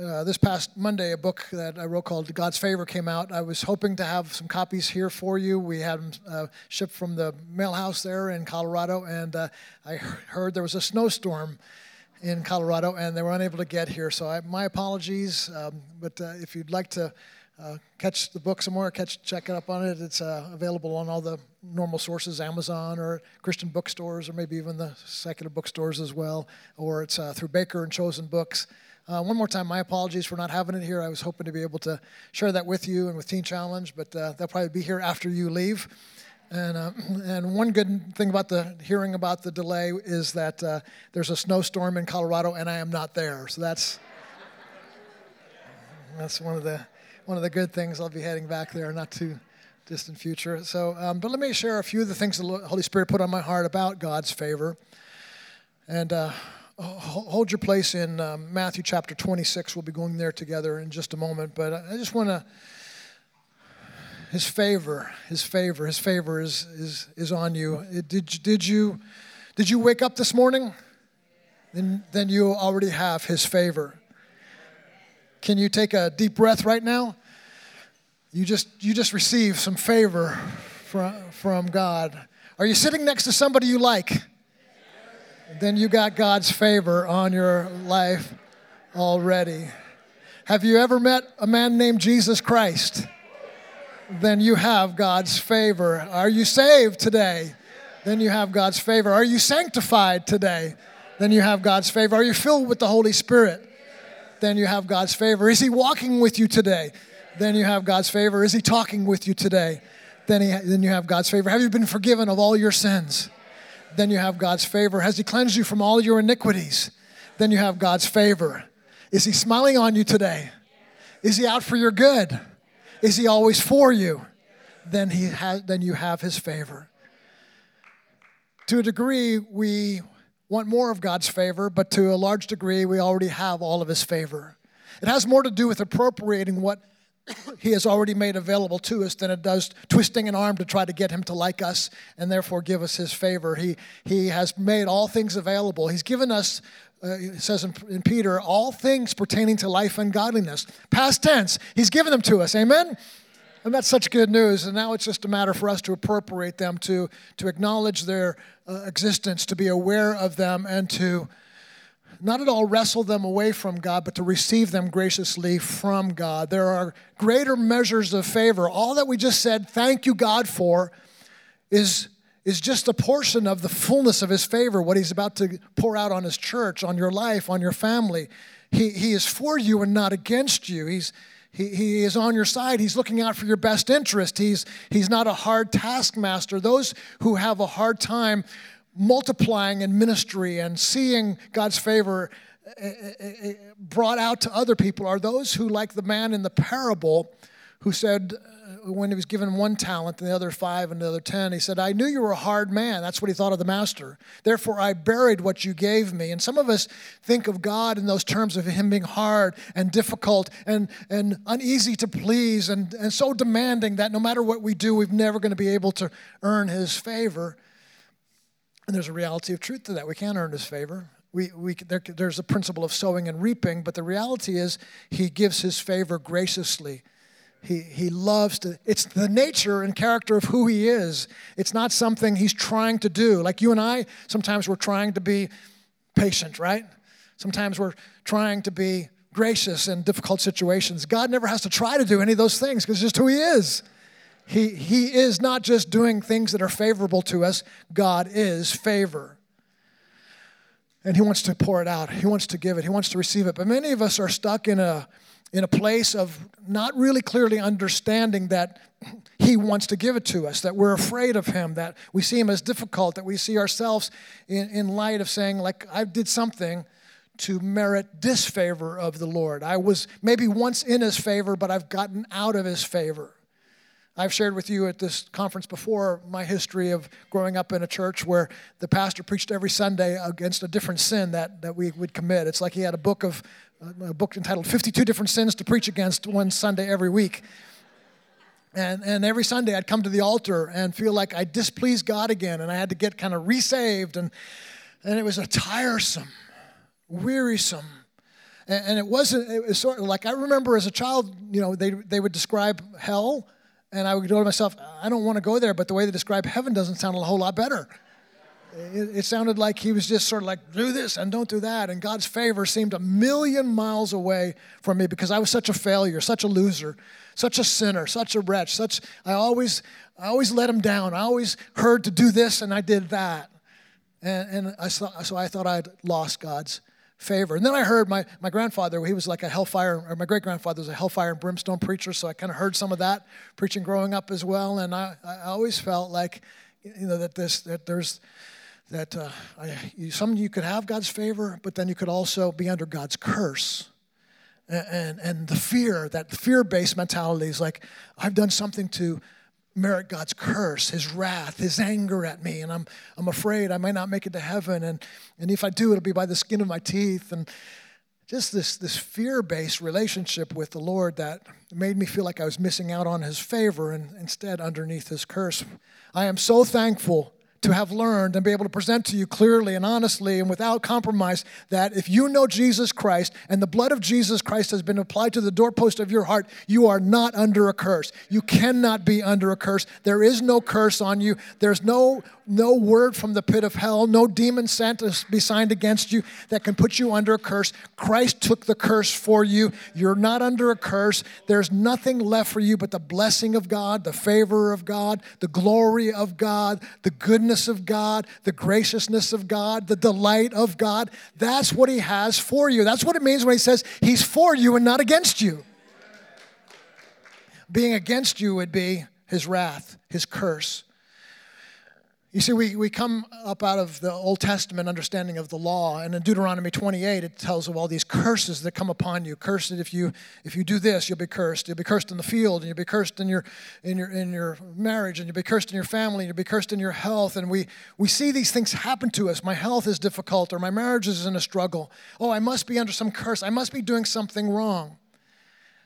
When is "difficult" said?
209.90-210.50, 240.02-240.40, 262.60-263.14, 429.98-430.52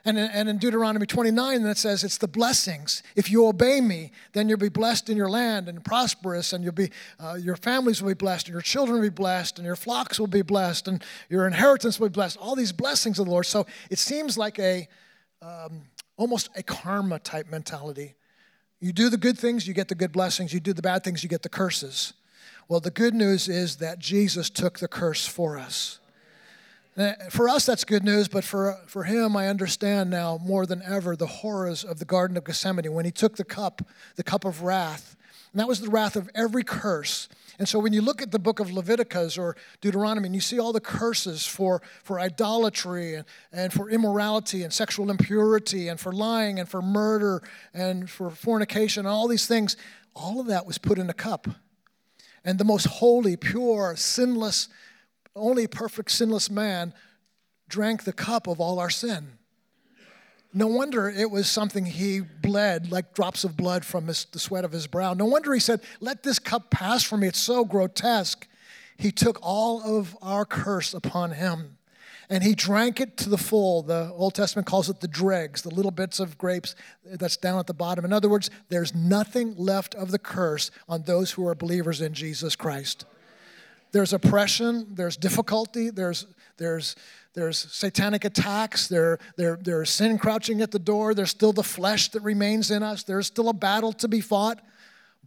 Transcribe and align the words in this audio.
And 0.06 0.18
in, 0.18 0.30
and 0.30 0.48
in 0.48 0.58
Deuteronomy 0.58 1.06
29, 1.06 1.64
it 1.64 1.78
says 1.78 2.04
it's 2.04 2.18
the 2.18 2.28
blessings. 2.28 3.02
If 3.16 3.30
you 3.30 3.46
obey 3.46 3.80
me, 3.80 4.12
then 4.32 4.48
you'll 4.48 4.58
be 4.58 4.68
blessed 4.68 5.08
in 5.08 5.16
your 5.16 5.30
land 5.30 5.68
and 5.68 5.82
prosperous, 5.82 6.52
and 6.52 6.62
you'll 6.62 6.74
be, 6.74 6.90
uh, 7.18 7.34
your 7.34 7.56
families 7.56 8.02
will 8.02 8.10
be 8.10 8.14
blessed, 8.14 8.48
and 8.48 8.52
your 8.52 8.60
children 8.60 8.98
will 8.98 9.06
be 9.06 9.14
blessed, 9.14 9.58
and 9.58 9.64
your 9.64 9.76
flocks 9.76 10.20
will 10.20 10.26
be 10.26 10.42
blessed, 10.42 10.88
and 10.88 11.02
your 11.30 11.46
inheritance 11.46 11.98
will 11.98 12.08
be 12.08 12.12
blessed. 12.12 12.36
All 12.36 12.54
these 12.54 12.72
blessings 12.72 13.18
of 13.18 13.24
the 13.24 13.30
Lord. 13.30 13.46
So 13.46 13.66
it 13.90 13.98
seems 13.98 14.36
like 14.36 14.58
a 14.58 14.88
um, 15.40 15.82
almost 16.16 16.48
a 16.56 16.62
karma 16.62 17.18
type 17.18 17.50
mentality. 17.50 18.14
You 18.80 18.92
do 18.92 19.08
the 19.08 19.16
good 19.16 19.38
things, 19.38 19.66
you 19.66 19.74
get 19.74 19.88
the 19.88 19.94
good 19.94 20.12
blessings. 20.12 20.52
You 20.52 20.60
do 20.60 20.72
the 20.72 20.82
bad 20.82 21.04
things, 21.04 21.22
you 21.22 21.28
get 21.28 21.42
the 21.42 21.48
curses. 21.48 22.12
Well, 22.68 22.80
the 22.80 22.90
good 22.90 23.14
news 23.14 23.48
is 23.48 23.76
that 23.76 23.98
Jesus 23.98 24.48
took 24.48 24.78
the 24.78 24.88
curse 24.88 25.26
for 25.26 25.58
us. 25.58 26.00
Uh, 26.96 27.12
for 27.28 27.48
us, 27.48 27.66
that's 27.66 27.82
good 27.82 28.04
news, 28.04 28.28
but 28.28 28.44
for, 28.44 28.78
for 28.86 29.02
him, 29.02 29.36
I 29.36 29.48
understand 29.48 30.10
now 30.10 30.38
more 30.40 30.64
than 30.64 30.80
ever 30.82 31.16
the 31.16 31.26
horrors 31.26 31.82
of 31.82 31.98
the 31.98 32.04
Garden 32.04 32.36
of 32.36 32.44
Gethsemane 32.44 32.92
when 32.92 33.04
he 33.04 33.10
took 33.10 33.36
the 33.36 33.44
cup, 33.44 33.82
the 34.14 34.22
cup 34.22 34.44
of 34.44 34.62
wrath. 34.62 35.16
And 35.52 35.58
that 35.58 35.66
was 35.66 35.80
the 35.80 35.90
wrath 35.90 36.14
of 36.14 36.30
every 36.36 36.62
curse. 36.62 37.28
And 37.58 37.68
so 37.68 37.80
when 37.80 37.92
you 37.92 38.00
look 38.00 38.22
at 38.22 38.30
the 38.30 38.38
book 38.38 38.60
of 38.60 38.72
Leviticus 38.72 39.36
or 39.36 39.56
Deuteronomy, 39.80 40.26
and 40.26 40.34
you 40.36 40.40
see 40.40 40.60
all 40.60 40.72
the 40.72 40.80
curses 40.80 41.44
for, 41.44 41.82
for 42.04 42.20
idolatry 42.20 43.14
and, 43.14 43.24
and 43.52 43.72
for 43.72 43.90
immorality 43.90 44.62
and 44.62 44.72
sexual 44.72 45.10
impurity 45.10 45.88
and 45.88 45.98
for 45.98 46.12
lying 46.12 46.60
and 46.60 46.68
for 46.68 46.80
murder 46.80 47.42
and 47.72 48.08
for 48.08 48.30
fornication 48.30 49.00
and 49.00 49.08
all 49.08 49.26
these 49.26 49.46
things, 49.48 49.76
all 50.14 50.40
of 50.40 50.46
that 50.46 50.64
was 50.64 50.78
put 50.78 50.98
in 50.98 51.10
a 51.10 51.14
cup. 51.14 51.48
And 52.44 52.58
the 52.58 52.64
most 52.64 52.86
holy, 52.86 53.36
pure, 53.36 53.94
sinless, 53.96 54.68
only 55.36 55.66
perfect, 55.66 56.10
sinless 56.10 56.50
man 56.50 56.94
drank 57.68 58.04
the 58.04 58.12
cup 58.12 58.46
of 58.46 58.60
all 58.60 58.78
our 58.78 58.90
sin. 58.90 59.38
No 60.52 60.68
wonder 60.68 61.08
it 61.08 61.30
was 61.30 61.48
something 61.48 61.84
he 61.84 62.20
bled, 62.20 62.92
like 62.92 63.14
drops 63.14 63.42
of 63.42 63.56
blood 63.56 63.84
from 63.84 64.06
his, 64.06 64.26
the 64.26 64.38
sweat 64.38 64.64
of 64.64 64.70
his 64.70 64.86
brow. 64.86 65.12
No 65.12 65.24
wonder 65.24 65.52
he 65.52 65.58
said, 65.58 65.80
Let 66.00 66.22
this 66.22 66.38
cup 66.38 66.70
pass 66.70 67.02
from 67.02 67.20
me. 67.20 67.26
It's 67.26 67.40
so 67.40 67.64
grotesque. 67.64 68.46
He 68.96 69.10
took 69.10 69.38
all 69.42 69.82
of 69.82 70.16
our 70.22 70.44
curse 70.44 70.94
upon 70.94 71.32
him 71.32 71.78
and 72.30 72.42
he 72.42 72.54
drank 72.54 73.00
it 73.00 73.16
to 73.18 73.28
the 73.28 73.38
full. 73.38 73.82
The 73.82 74.10
Old 74.14 74.34
Testament 74.34 74.66
calls 74.66 74.88
it 74.88 75.00
the 75.00 75.08
dregs, 75.08 75.62
the 75.62 75.74
little 75.74 75.90
bits 75.90 76.20
of 76.20 76.38
grapes 76.38 76.74
that's 77.04 77.36
down 77.36 77.58
at 77.58 77.66
the 77.66 77.74
bottom. 77.74 78.04
In 78.04 78.12
other 78.12 78.28
words, 78.28 78.50
there's 78.68 78.94
nothing 78.94 79.54
left 79.56 79.94
of 79.94 80.10
the 80.10 80.18
curse 80.18 80.70
on 80.88 81.02
those 81.02 81.32
who 81.32 81.46
are 81.46 81.54
believers 81.54 82.00
in 82.00 82.14
Jesus 82.14 82.56
Christ. 82.56 83.04
There's 83.94 84.12
oppression, 84.12 84.88
there's 84.96 85.16
difficulty, 85.16 85.88
there's, 85.88 86.26
there's, 86.56 86.96
there's 87.32 87.56
satanic 87.72 88.24
attacks, 88.24 88.88
there, 88.88 89.20
there, 89.36 89.56
there's 89.62 89.88
sin 89.88 90.18
crouching 90.18 90.60
at 90.62 90.72
the 90.72 90.80
door, 90.80 91.14
there's 91.14 91.30
still 91.30 91.52
the 91.52 91.62
flesh 91.62 92.08
that 92.08 92.20
remains 92.22 92.72
in 92.72 92.82
us, 92.82 93.04
there's 93.04 93.28
still 93.28 93.48
a 93.48 93.52
battle 93.52 93.92
to 93.92 94.08
be 94.08 94.20
fought. 94.20 94.60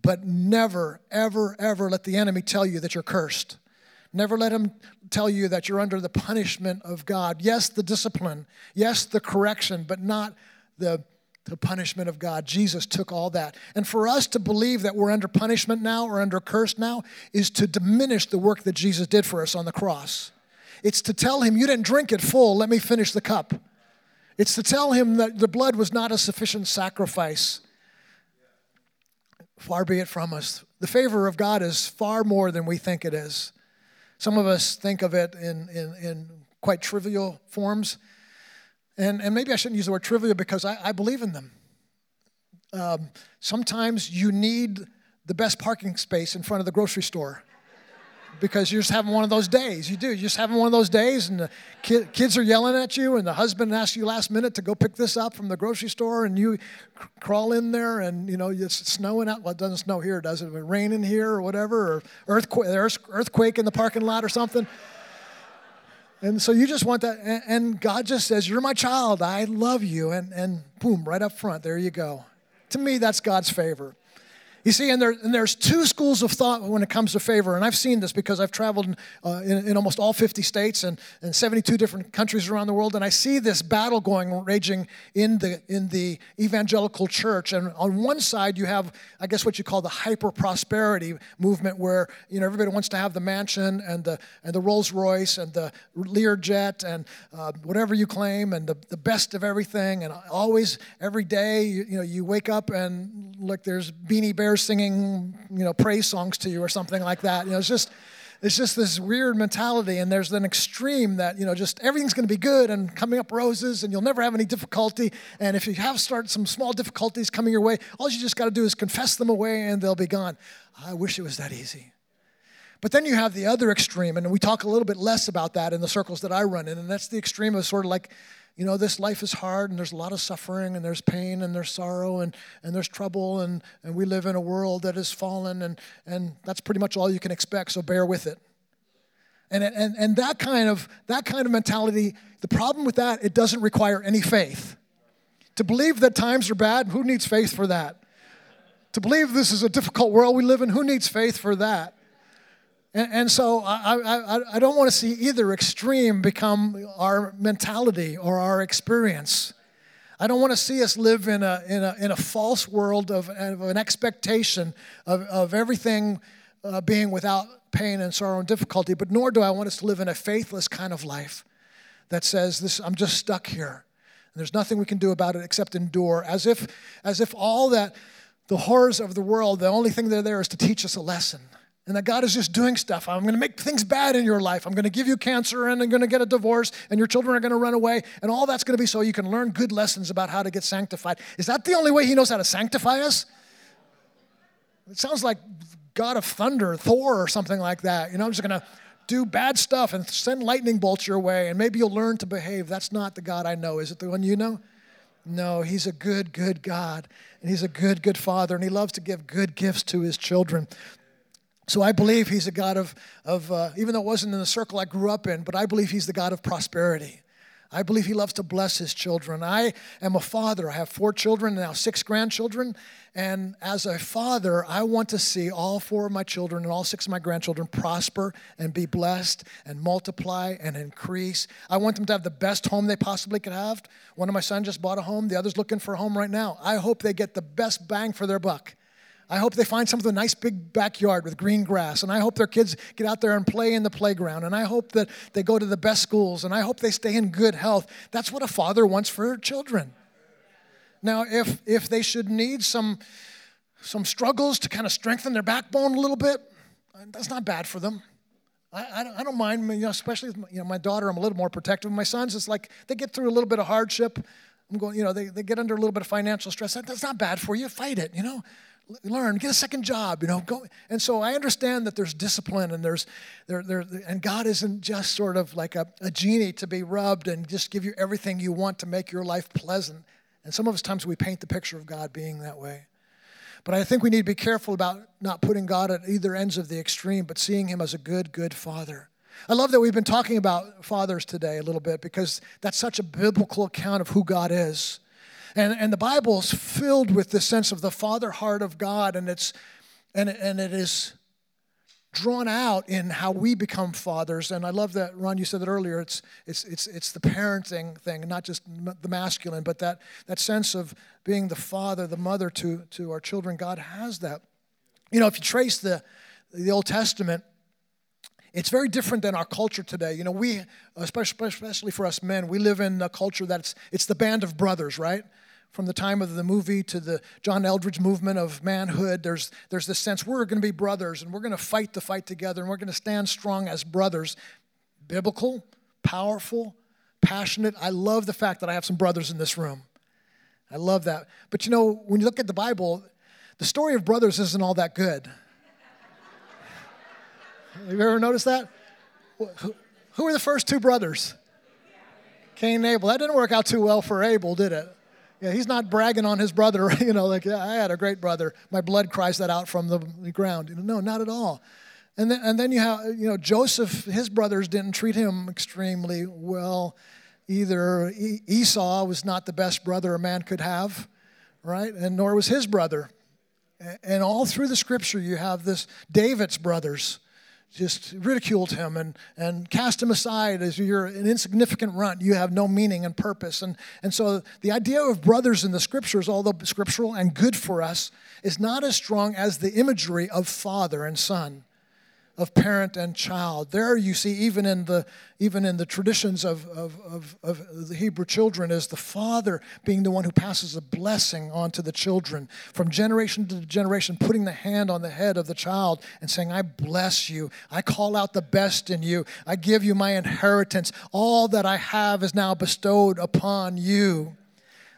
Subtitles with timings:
[0.01, 3.57] But never, ever, ever let the enemy tell you that you're cursed.
[4.11, 4.73] Never let him
[5.11, 7.37] tell you that you're under the punishment of God.
[7.39, 8.45] Yes, the discipline,
[8.75, 10.33] yes, the correction, but not
[10.77, 11.05] the
[11.47, 12.45] the punishment of God.
[12.45, 13.55] Jesus took all that.
[13.75, 17.49] And for us to believe that we're under punishment now or under curse now is
[17.51, 20.31] to diminish the work that Jesus did for us on the cross.
[20.83, 23.53] It's to tell him, You didn't drink it full, let me finish the cup.
[24.37, 27.61] It's to tell him that the blood was not a sufficient sacrifice.
[29.57, 30.63] Far be it from us.
[30.79, 33.51] The favor of God is far more than we think it is.
[34.19, 36.29] Some of us think of it in, in, in
[36.61, 37.97] quite trivial forms.
[38.97, 41.51] And, and maybe I shouldn't use the word trivial because I, I believe in them.
[42.73, 44.79] Um, sometimes you need
[45.25, 47.43] the best parking space in front of the grocery store
[48.39, 49.89] because you're just having one of those days.
[49.89, 50.07] You do.
[50.07, 51.49] You're just having one of those days, and the
[51.81, 54.75] ki- kids are yelling at you, and the husband asks you last minute to go
[54.75, 56.57] pick this up from the grocery store, and you
[56.93, 59.41] cr- crawl in there, and you know it's snowing out.
[59.41, 60.53] Well, it doesn't snow here, does it?
[60.53, 62.67] It rain in here or whatever, or earthquake,
[63.09, 64.67] earthquake in the parking lot or something
[66.21, 67.19] And so you just want that.
[67.47, 69.21] And God just says, You're my child.
[69.21, 70.11] I love you.
[70.11, 72.25] And, and boom, right up front, there you go.
[72.71, 73.95] To me, that's God's favor.
[74.67, 77.55] You see, and, there, and there's two schools of thought when it comes to favor,
[77.55, 80.99] and I've seen this because I've traveled uh, in, in, almost all 50 states and,
[81.21, 85.37] and 72 different countries around the world, and I see this battle going, raging in
[85.37, 87.53] the, in the evangelical church.
[87.53, 91.79] And on one side, you have, I guess, what you call the hyper prosperity movement,
[91.79, 95.37] where you know everybody wants to have the mansion and the, and the Rolls Royce
[95.37, 100.13] and the Learjet and uh, whatever you claim, and the, the best of everything, and
[100.29, 105.37] always, every day, you, you know, you wake up and look, there's Beanie Bears singing,
[105.49, 107.45] you know, praise songs to you or something like that.
[107.45, 107.91] You know, it's just,
[108.41, 112.27] it's just this weird mentality, and there's an extreme that you know, just everything's going
[112.27, 115.11] to be good and coming up roses, and you'll never have any difficulty.
[115.39, 118.45] And if you have started some small difficulties coming your way, all you just got
[118.45, 120.37] to do is confess them away, and they'll be gone.
[120.85, 121.93] I wish it was that easy.
[122.79, 125.55] But then you have the other extreme, and we talk a little bit less about
[125.55, 127.89] that in the circles that I run in, and that's the extreme of sort of
[127.89, 128.11] like
[128.57, 131.43] you know, this life is hard and there's a lot of suffering and there's pain
[131.43, 134.97] and there's sorrow and, and there's trouble and, and we live in a world that
[134.97, 138.39] is fallen and, and that's pretty much all you can expect, so bear with it.
[139.51, 143.35] And, and, and that, kind of, that kind of mentality, the problem with that, it
[143.35, 144.75] doesn't require any faith.
[145.55, 148.03] To believe that times are bad, who needs faith for that?
[148.93, 151.96] To believe this is a difficult world we live in, who needs faith for that?
[152.97, 158.17] And, and so I, I, I don't want to see either extreme become our mentality
[158.17, 159.53] or our experience.
[160.19, 163.11] I don't want to see us live in a, in a, in a false world
[163.11, 164.73] of, of an expectation
[165.05, 166.19] of, of everything
[166.63, 169.85] uh, being without pain and sorrow and difficulty, but nor do I want us to
[169.85, 171.45] live in a faithless kind of life
[172.09, 173.85] that says, this, I'm just stuck here.
[174.33, 176.65] And there's nothing we can do about it except endure, as if,
[177.03, 177.95] as if all that,
[178.47, 181.01] the horrors of the world, the only thing they're there is to teach us a
[181.01, 181.41] lesson
[181.87, 183.07] and that God is just doing stuff.
[183.07, 184.67] I'm going to make things bad in your life.
[184.67, 187.07] I'm going to give you cancer and I'm going to get a divorce and your
[187.07, 188.01] children are going to run away.
[188.21, 190.51] And all that's going to be so you can learn good lessons about how to
[190.51, 191.19] get sanctified.
[191.37, 193.25] Is that the only way He knows how to sanctify us?
[194.91, 195.37] It sounds like
[195.93, 198.11] God of thunder, Thor, or something like that.
[198.11, 198.65] You know, I'm just going to
[199.07, 202.67] do bad stuff and send lightning bolts your way and maybe you'll learn to behave.
[202.67, 203.79] That's not the God I know.
[203.79, 204.59] Is it the one you know?
[205.25, 207.07] No, He's a good, good God.
[207.41, 208.55] And He's a good, good Father.
[208.55, 210.67] And He loves to give good gifts to His children.
[211.67, 212.95] So I believe he's a God of,
[213.25, 215.65] of uh, even though it wasn't in the circle I grew up in, but I
[215.65, 217.21] believe he's the God of prosperity.
[217.69, 219.43] I believe he loves to bless his children.
[219.43, 220.69] I am a father.
[220.69, 222.77] I have four children, now six grandchildren.
[223.13, 226.85] And as a father, I want to see all four of my children and all
[226.85, 231.47] six of my grandchildren prosper and be blessed and multiply and increase.
[231.69, 233.83] I want them to have the best home they possibly could have.
[234.15, 236.29] One of my sons just bought a home, the other's looking for a home right
[236.29, 236.57] now.
[236.61, 238.75] I hope they get the best bang for their buck.
[239.29, 242.01] I hope they find something, a nice big backyard with green grass.
[242.01, 244.45] And I hope their kids get out there and play in the playground.
[244.45, 246.45] And I hope that they go to the best schools.
[246.45, 247.87] And I hope they stay in good health.
[248.11, 249.93] That's what a father wants for their children.
[251.03, 252.99] Now, if, if they should need some,
[253.81, 256.39] some struggles to kind of strengthen their backbone a little bit,
[257.11, 258.01] that's not bad for them.
[258.71, 261.37] I, I, don't mind, you know, especially my, you know, my daughter, I'm a little
[261.37, 261.91] more protective.
[261.91, 264.19] My sons, it's like they get through a little bit of hardship.
[264.69, 266.73] I'm going, you know, they, they get under a little bit of financial stress.
[266.73, 267.69] That's not bad for you.
[267.69, 268.43] Fight it, you know
[269.03, 272.71] learn get a second job you know go and so i understand that there's discipline
[272.71, 273.05] and there's
[273.47, 277.27] there, there and god isn't just sort of like a, a genie to be rubbed
[277.27, 280.03] and just give you everything you want to make your life pleasant.
[280.43, 282.83] And some of us times we paint the picture of god being that way.
[283.63, 286.57] But i think we need to be careful about not putting god at either ends
[286.57, 289.09] of the extreme but seeing him as a good good father.
[289.49, 292.99] I love that we've been talking about fathers today a little bit because that's such
[292.99, 294.99] a biblical account of who God is.
[295.57, 299.15] And, and the Bible is filled with this sense of the father heart of God,
[299.15, 299.53] and, it's,
[300.13, 301.13] and, and it is
[302.13, 304.51] drawn out in how we become fathers.
[304.51, 305.99] And I love that, Ron, you said that earlier.
[305.99, 308.61] It's, it's, it's, it's the parenting thing, not just
[309.01, 313.19] the masculine, but that, that sense of being the father, the mother to, to our
[313.19, 313.57] children.
[313.57, 314.43] God has that.
[315.11, 316.03] You know, if you trace the,
[316.53, 317.43] the Old Testament,
[318.53, 320.13] it's very different than our culture today.
[320.13, 320.61] You know, we,
[320.95, 324.55] especially, especially for us men, we live in a culture that's, it's the band of
[324.55, 325.23] brothers, right?
[325.71, 329.85] From the time of the movie to the John Eldredge movement of manhood, there's, there's
[329.85, 332.61] this sense we're going to be brothers and we're going to fight the fight together
[332.61, 334.35] and we're going to stand strong as brothers.
[335.07, 335.63] Biblical,
[336.01, 336.75] powerful,
[337.21, 337.75] passionate.
[337.79, 339.83] I love the fact that I have some brothers in this room.
[340.71, 341.27] I love that.
[341.49, 343.03] But you know, when you look at the Bible,
[343.57, 345.27] the story of brothers isn't all that good.
[347.73, 348.67] Have you ever noticed that?
[349.37, 351.35] Who were the first two brothers?
[352.55, 353.09] Cain and Abel.
[353.09, 354.96] That didn't work out too well for Abel, did it?
[355.39, 358.19] Yeah, he's not bragging on his brother, you know, like, yeah, I had a great
[358.19, 358.53] brother.
[358.71, 360.75] My blood cries that out from the ground.
[360.77, 361.61] No, not at all.
[362.17, 366.25] And then, and then you have, you know, Joseph, his brothers didn't treat him extremely
[366.25, 366.97] well
[367.47, 368.11] either.
[368.47, 371.07] Esau was not the best brother a man could have,
[371.63, 371.93] right?
[371.93, 373.11] And nor was his brother.
[374.03, 377.19] And all through the scripture, you have this David's brothers
[377.73, 382.21] just ridiculed him and, and cast him aside as you're an insignificant runt.
[382.21, 383.61] You have no meaning and purpose.
[383.61, 387.81] And, and so the idea of brothers in the scriptures, although scriptural and good for
[387.81, 388.11] us,
[388.43, 391.63] is not as strong as the imagery of father and son
[392.37, 393.71] of parent and child.
[393.71, 395.07] There you see, even in the,
[395.39, 400.03] even in the traditions of, of, of, of, the Hebrew children, is the father being
[400.03, 404.45] the one who passes a blessing on to the children from generation to generation, putting
[404.45, 407.49] the hand on the head of the child and saying, I bless you.
[407.71, 409.25] I call out the best in you.
[409.47, 410.91] I give you my inheritance.
[411.11, 414.37] All that I have is now bestowed upon you.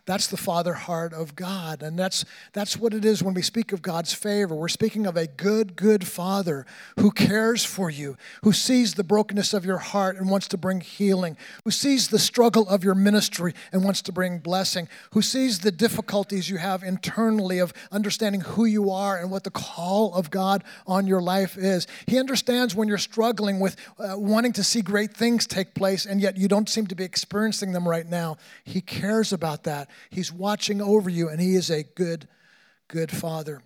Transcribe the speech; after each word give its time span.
That's 0.10 0.25
the 0.25 0.38
father 0.38 0.74
heart 0.74 1.13
of 1.13 1.36
God. 1.36 1.84
And 1.84 1.96
that's, 1.96 2.25
that's 2.51 2.75
what 2.75 2.96
it 2.96 3.06
is 3.06 3.22
when 3.22 3.36
we 3.36 3.44
speak 3.44 3.72
of 3.72 3.84
God's 3.84 4.12
favor. 4.12 4.56
We're 4.56 4.68
speaking 4.68 5.06
of 5.06 5.16
a 5.16 5.28
good, 5.28 5.75
good 5.75 6.08
father 6.08 6.66
who 7.00 7.12
cares 7.12 7.63
for 7.63 7.92
you, 7.92 8.18
who 8.44 8.51
sees 8.51 8.96
the 8.96 9.04
brokenness 9.04 9.54
of 9.54 9.66
your 9.66 9.78
heart 9.78 10.18
and 10.18 10.28
wants 10.28 10.48
to 10.48 10.58
bring 10.58 10.82
healing, 10.82 11.38
who 11.63 11.70
sees 11.70 12.08
the 12.08 12.18
struggle 12.18 12.68
of 12.68 12.84
your 12.84 12.96
ministry 12.96 13.54
and 13.72 13.84
wants 13.84 14.01
to 14.01 14.12
bring 14.12 14.39
blessing, 14.39 14.89
who 15.12 15.22
sees 15.22 15.60
the 15.60 15.72
difficulties 15.72 16.50
you 16.50 16.58
have 16.58 16.82
internally 16.82 17.60
of 17.60 17.72
understanding 17.92 18.42
who 18.42 18.66
you 18.66 18.89
are 18.89 19.16
and 19.16 19.30
what 19.30 19.44
the 19.44 19.51
call 19.51 20.16
of 20.16 20.32
God 20.32 20.63
on 20.88 21.06
your 21.06 21.22
life 21.22 21.56
is. 21.56 21.86
He 22.08 22.18
understands 22.18 22.74
when 22.74 22.88
you're 22.88 22.98
struggling 22.98 23.60
with 23.60 23.75
uh, 24.00 24.16
wanting 24.18 24.54
to 24.54 24.63
see 24.63 24.82
great 24.82 25.16
things 25.16 25.46
take 25.46 25.75
place 25.75 26.08
and 26.08 26.20
yet 26.20 26.36
you 26.36 26.48
don't 26.48 26.68
seem 26.68 26.88
to 26.88 26.96
be 26.96 27.04
experiencing 27.04 27.74
them 27.74 27.88
right 27.88 28.08
now. 28.08 28.38
He 28.63 28.82
cares 28.82 29.32
about 29.32 29.66
that. 29.66 29.88
He's 30.10 30.32
watching 30.32 30.82
over 30.82 31.10
you, 31.10 31.29
and 31.29 31.39
He 31.39 31.56
is 31.56 31.70
a 31.70 31.84
good, 31.84 32.27
good 32.88 33.12
Father. 33.12 33.62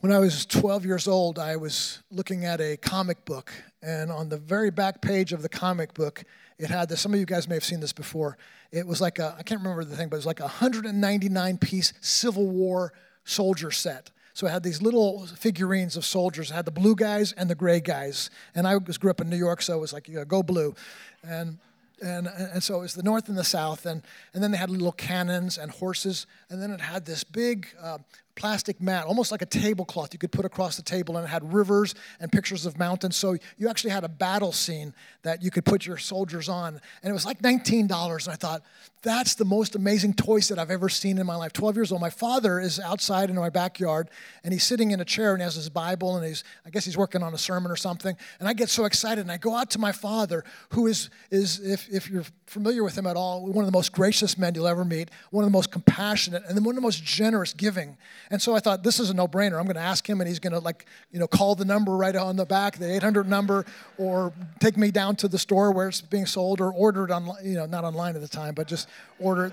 When 0.00 0.12
I 0.12 0.18
was 0.18 0.46
12 0.46 0.86
years 0.86 1.06
old, 1.06 1.38
I 1.38 1.56
was 1.56 2.02
looking 2.10 2.46
at 2.46 2.60
a 2.60 2.76
comic 2.78 3.24
book, 3.24 3.52
and 3.82 4.10
on 4.10 4.30
the 4.30 4.38
very 4.38 4.70
back 4.70 5.02
page 5.02 5.32
of 5.32 5.42
the 5.42 5.48
comic 5.48 5.92
book, 5.92 6.24
it 6.58 6.70
had 6.70 6.88
this. 6.88 7.00
Some 7.00 7.12
of 7.12 7.20
you 7.20 7.26
guys 7.26 7.48
may 7.48 7.54
have 7.54 7.64
seen 7.64 7.80
this 7.80 7.92
before. 7.92 8.38
It 8.70 8.86
was 8.86 9.00
like 9.00 9.18
a, 9.18 9.34
I 9.38 9.42
can't 9.42 9.60
remember 9.60 9.84
the 9.84 9.96
thing, 9.96 10.08
but 10.08 10.16
it 10.16 10.18
was 10.18 10.26
like 10.26 10.40
a 10.40 10.44
199 10.44 11.58
piece 11.58 11.92
Civil 12.00 12.46
War 12.46 12.92
soldier 13.24 13.70
set. 13.70 14.10
So 14.32 14.46
it 14.46 14.50
had 14.50 14.62
these 14.62 14.80
little 14.80 15.26
figurines 15.26 15.96
of 15.96 16.04
soldiers. 16.04 16.50
It 16.50 16.54
had 16.54 16.64
the 16.64 16.70
blue 16.70 16.94
guys 16.94 17.32
and 17.32 17.50
the 17.50 17.54
gray 17.54 17.80
guys. 17.80 18.30
And 18.54 18.66
I 18.66 18.76
was, 18.76 18.96
grew 18.96 19.10
up 19.10 19.20
in 19.20 19.28
New 19.28 19.36
York, 19.36 19.60
so 19.60 19.76
it 19.76 19.80
was 19.80 19.92
like, 19.92 20.08
yeah, 20.08 20.24
go 20.24 20.42
blue. 20.42 20.74
And 21.22 21.58
and, 22.00 22.26
and 22.26 22.62
so 22.62 22.78
it 22.78 22.82
was 22.82 22.94
the 22.94 23.02
north 23.02 23.28
and 23.28 23.36
the 23.36 23.44
south. 23.44 23.86
And, 23.86 24.02
and 24.34 24.42
then 24.42 24.50
they 24.50 24.58
had 24.58 24.70
little 24.70 24.92
cannons 24.92 25.58
and 25.58 25.70
horses. 25.70 26.26
And 26.48 26.62
then 26.62 26.70
it 26.70 26.80
had 26.80 27.04
this 27.06 27.24
big 27.24 27.68
uh, 27.80 27.98
plastic 28.34 28.80
mat, 28.80 29.06
almost 29.06 29.30
like 29.30 29.42
a 29.42 29.46
tablecloth 29.46 30.12
you 30.12 30.18
could 30.18 30.32
put 30.32 30.44
across 30.44 30.76
the 30.76 30.82
table, 30.82 31.16
and 31.16 31.26
it 31.26 31.28
had 31.28 31.52
rivers 31.52 31.94
and 32.20 32.30
pictures 32.30 32.66
of 32.66 32.78
mountains. 32.78 33.16
So 33.16 33.36
you 33.58 33.68
actually 33.68 33.90
had 33.90 34.04
a 34.04 34.08
battle 34.08 34.52
scene 34.52 34.94
that 35.22 35.42
you 35.42 35.50
could 35.50 35.64
put 35.64 35.86
your 35.86 35.98
soldiers 35.98 36.48
on. 36.48 36.80
And 37.02 37.10
it 37.10 37.12
was 37.12 37.26
like 37.26 37.42
$19. 37.42 37.80
And 37.82 38.32
I 38.32 38.36
thought, 38.36 38.62
that's 39.02 39.34
the 39.34 39.46
most 39.46 39.76
amazing 39.76 40.12
toy 40.12 40.40
set 40.40 40.58
I've 40.58 40.70
ever 40.70 40.90
seen 40.90 41.18
in 41.18 41.26
my 41.26 41.34
life. 41.34 41.52
12 41.54 41.76
years 41.76 41.92
old. 41.92 42.02
My 42.02 42.10
father 42.10 42.60
is 42.60 42.78
outside 42.78 43.30
in 43.30 43.36
my 43.36 43.48
backyard, 43.48 44.10
and 44.44 44.52
he's 44.52 44.64
sitting 44.64 44.90
in 44.90 45.00
a 45.00 45.04
chair 45.06 45.32
and 45.32 45.40
he 45.40 45.44
has 45.44 45.54
his 45.54 45.70
Bible, 45.70 46.16
and 46.16 46.26
he's, 46.26 46.44
I 46.66 46.70
guess 46.70 46.84
he's 46.84 46.98
working 46.98 47.22
on 47.22 47.32
a 47.32 47.38
sermon 47.38 47.72
or 47.72 47.76
something. 47.76 48.14
And 48.38 48.48
I 48.48 48.52
get 48.52 48.68
so 48.68 48.84
excited, 48.84 49.22
and 49.22 49.32
I 49.32 49.38
go 49.38 49.54
out 49.54 49.70
to 49.70 49.78
my 49.78 49.92
father, 49.92 50.44
who 50.70 50.86
is, 50.86 51.08
is 51.30 51.60
if, 51.60 51.88
if 51.88 52.10
you're 52.10 52.26
familiar 52.46 52.84
with 52.84 52.96
him 52.96 53.06
at 53.06 53.16
all, 53.16 53.46
one 53.46 53.64
of 53.64 53.66
the 53.66 53.76
most 53.76 53.92
gracious 53.92 54.36
men 54.36 54.54
you'll 54.54 54.68
ever 54.68 54.84
meet, 54.84 55.10
one 55.30 55.44
of 55.44 55.50
the 55.50 55.56
most 55.56 55.70
compassionate, 55.70 56.42
and 56.46 56.56
then 56.56 56.64
one 56.64 56.72
of 56.72 56.76
the 56.76 56.82
most 56.82 57.02
generous 57.02 57.54
giving. 57.54 57.96
And 58.30 58.40
so 58.40 58.54
I 58.54 58.60
thought, 58.60 58.84
this 58.84 59.00
is 59.00 59.10
a 59.10 59.14
no-brainer. 59.14 59.58
I'm 59.58 59.64
going 59.64 59.74
to 59.74 59.80
ask 59.80 60.08
him, 60.08 60.20
and 60.20 60.28
he's 60.28 60.38
going 60.38 60.52
to 60.52 60.60
like, 60.60 60.86
you 61.10 61.18
know, 61.18 61.26
call 61.26 61.56
the 61.56 61.64
number 61.64 61.96
right 61.96 62.14
on 62.14 62.36
the 62.36 62.46
back, 62.46 62.78
the 62.78 62.94
800 62.94 63.28
number, 63.28 63.66
or 63.98 64.32
take 64.60 64.76
me 64.76 64.92
down 64.92 65.16
to 65.16 65.28
the 65.28 65.38
store 65.38 65.72
where 65.72 65.88
it's 65.88 66.00
being 66.00 66.26
sold, 66.26 66.60
or 66.60 66.72
order 66.72 67.04
it 67.04 67.10
online, 67.10 67.44
you 67.44 67.54
know, 67.54 67.66
not 67.66 67.82
online 67.82 68.14
at 68.14 68.22
the 68.22 68.28
time, 68.28 68.54
but 68.54 68.68
just 68.68 68.88
order 69.18 69.52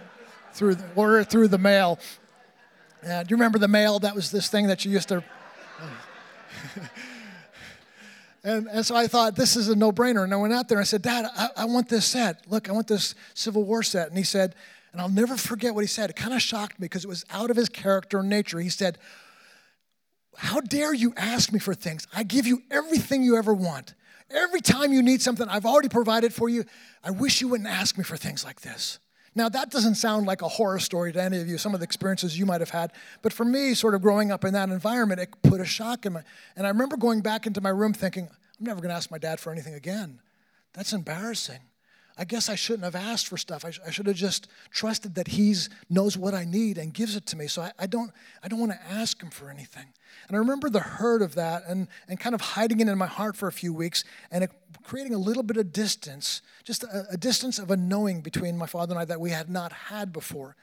through 0.53 0.75
the, 0.75 0.85
order 0.95 1.23
through 1.23 1.47
the 1.47 1.57
mail. 1.57 1.97
Uh, 3.03 3.23
do 3.23 3.31
you 3.31 3.35
remember 3.35 3.57
the 3.57 3.67
mail? 3.67 3.97
That 3.97 4.13
was 4.13 4.29
this 4.29 4.47
thing 4.47 4.67
that 4.67 4.85
you 4.85 4.91
used 4.91 5.09
to. 5.09 5.23
and, 8.43 8.67
and 8.67 8.85
so 8.85 8.95
I 8.95 9.07
thought, 9.07 9.35
this 9.35 9.55
is 9.55 9.69
a 9.69 9.75
no 9.75 9.91
brainer. 9.91 10.23
And 10.23 10.33
I 10.33 10.37
went 10.37 10.53
out 10.53 10.67
there 10.67 10.77
and 10.77 10.83
I 10.83 10.85
said, 10.85 11.01
Dad, 11.01 11.25
I, 11.35 11.49
I 11.57 11.65
want 11.65 11.89
this 11.89 12.05
set. 12.05 12.43
Look, 12.47 12.69
I 12.69 12.73
want 12.73 12.87
this 12.87 13.15
Civil 13.33 13.63
War 13.63 13.81
set. 13.81 14.09
And 14.09 14.17
he 14.17 14.23
said, 14.23 14.53
and 14.97 15.03
I'll 15.03 15.09
never 15.09 15.37
forget 15.37 15.75
what 15.75 15.81
he 15.81 15.87
said. 15.87 16.09
It 16.09 16.15
kind 16.15 16.33
of 16.33 16.41
shocked 16.41 16.79
me 16.79 16.85
because 16.85 17.05
it 17.05 17.07
was 17.07 17.23
out 17.29 17.51
of 17.51 17.55
his 17.55 17.69
character 17.69 18.17
and 18.17 18.29
nature. 18.29 18.59
He 18.59 18.69
said, 18.69 18.97
How 20.37 20.59
dare 20.59 20.91
you 20.91 21.13
ask 21.15 21.53
me 21.53 21.59
for 21.59 21.75
things? 21.75 22.07
I 22.15 22.23
give 22.23 22.47
you 22.47 22.63
everything 22.71 23.21
you 23.21 23.37
ever 23.37 23.53
want. 23.53 23.93
Every 24.31 24.59
time 24.59 24.91
you 24.91 25.03
need 25.03 25.21
something, 25.21 25.47
I've 25.47 25.67
already 25.67 25.87
provided 25.87 26.33
for 26.33 26.49
you. 26.49 26.65
I 27.03 27.11
wish 27.11 27.41
you 27.41 27.47
wouldn't 27.47 27.69
ask 27.69 27.95
me 27.95 28.03
for 28.03 28.17
things 28.17 28.43
like 28.43 28.61
this. 28.61 28.97
Now, 29.35 29.49
that 29.49 29.69
doesn't 29.69 29.95
sound 29.95 30.25
like 30.25 30.41
a 30.41 30.47
horror 30.47 30.79
story 30.79 31.13
to 31.13 31.21
any 31.21 31.39
of 31.39 31.47
you, 31.47 31.59
some 31.59 31.75
of 31.75 31.79
the 31.79 31.83
experiences 31.83 32.39
you 32.39 32.47
might 32.47 32.61
have 32.61 32.71
had. 32.71 32.91
But 33.21 33.33
for 33.33 33.45
me, 33.45 33.75
sort 33.75 33.93
of 33.93 34.01
growing 34.01 34.31
up 34.31 34.43
in 34.45 34.53
that 34.53 34.69
environment, 34.69 35.19
it 35.19 35.29
put 35.43 35.61
a 35.61 35.65
shock 35.65 36.07
in 36.07 36.13
my. 36.13 36.23
And 36.55 36.65
I 36.65 36.69
remember 36.69 36.97
going 36.97 37.21
back 37.21 37.45
into 37.45 37.61
my 37.61 37.69
room 37.69 37.93
thinking, 37.93 38.29
I'm 38.59 38.65
never 38.65 38.81
going 38.81 38.89
to 38.89 38.95
ask 38.95 39.11
my 39.11 39.19
dad 39.19 39.39
for 39.39 39.51
anything 39.51 39.75
again. 39.75 40.21
That's 40.73 40.91
embarrassing. 40.91 41.59
I 42.17 42.25
guess 42.25 42.49
I 42.49 42.55
shouldn't 42.55 42.83
have 42.83 42.95
asked 42.95 43.27
for 43.27 43.37
stuff. 43.37 43.63
I, 43.63 43.71
sh- 43.71 43.79
I 43.85 43.91
should 43.91 44.07
have 44.07 44.15
just 44.15 44.47
trusted 44.71 45.15
that 45.15 45.27
He 45.29 45.55
knows 45.89 46.17
what 46.17 46.33
I 46.33 46.45
need 46.45 46.77
and 46.77 46.93
gives 46.93 47.15
it 47.15 47.25
to 47.27 47.37
me. 47.37 47.47
So 47.47 47.61
I, 47.61 47.71
I 47.77 47.87
don't, 47.87 48.11
I 48.43 48.47
don't 48.47 48.59
want 48.59 48.71
to 48.71 48.91
ask 48.91 49.21
Him 49.21 49.29
for 49.29 49.49
anything. 49.49 49.85
And 50.27 50.35
I 50.35 50.39
remember 50.39 50.69
the 50.69 50.79
hurt 50.79 51.21
of 51.21 51.35
that 51.35 51.63
and, 51.67 51.87
and 52.07 52.19
kind 52.19 52.33
of 52.33 52.41
hiding 52.41 52.79
it 52.79 52.87
in 52.87 52.97
my 52.97 53.05
heart 53.05 53.35
for 53.35 53.47
a 53.47 53.51
few 53.51 53.73
weeks 53.73 54.03
and 54.31 54.43
it, 54.43 54.51
creating 54.83 55.13
a 55.13 55.17
little 55.17 55.43
bit 55.43 55.57
of 55.57 55.71
distance, 55.71 56.41
just 56.63 56.83
a, 56.83 57.05
a 57.11 57.17
distance 57.17 57.59
of 57.59 57.71
a 57.71 57.77
knowing 57.77 58.21
between 58.21 58.57
my 58.57 58.65
father 58.65 58.93
and 58.93 58.99
I 58.99 59.05
that 59.05 59.19
we 59.19 59.31
had 59.31 59.49
not 59.49 59.71
had 59.71 60.11
before. 60.11 60.55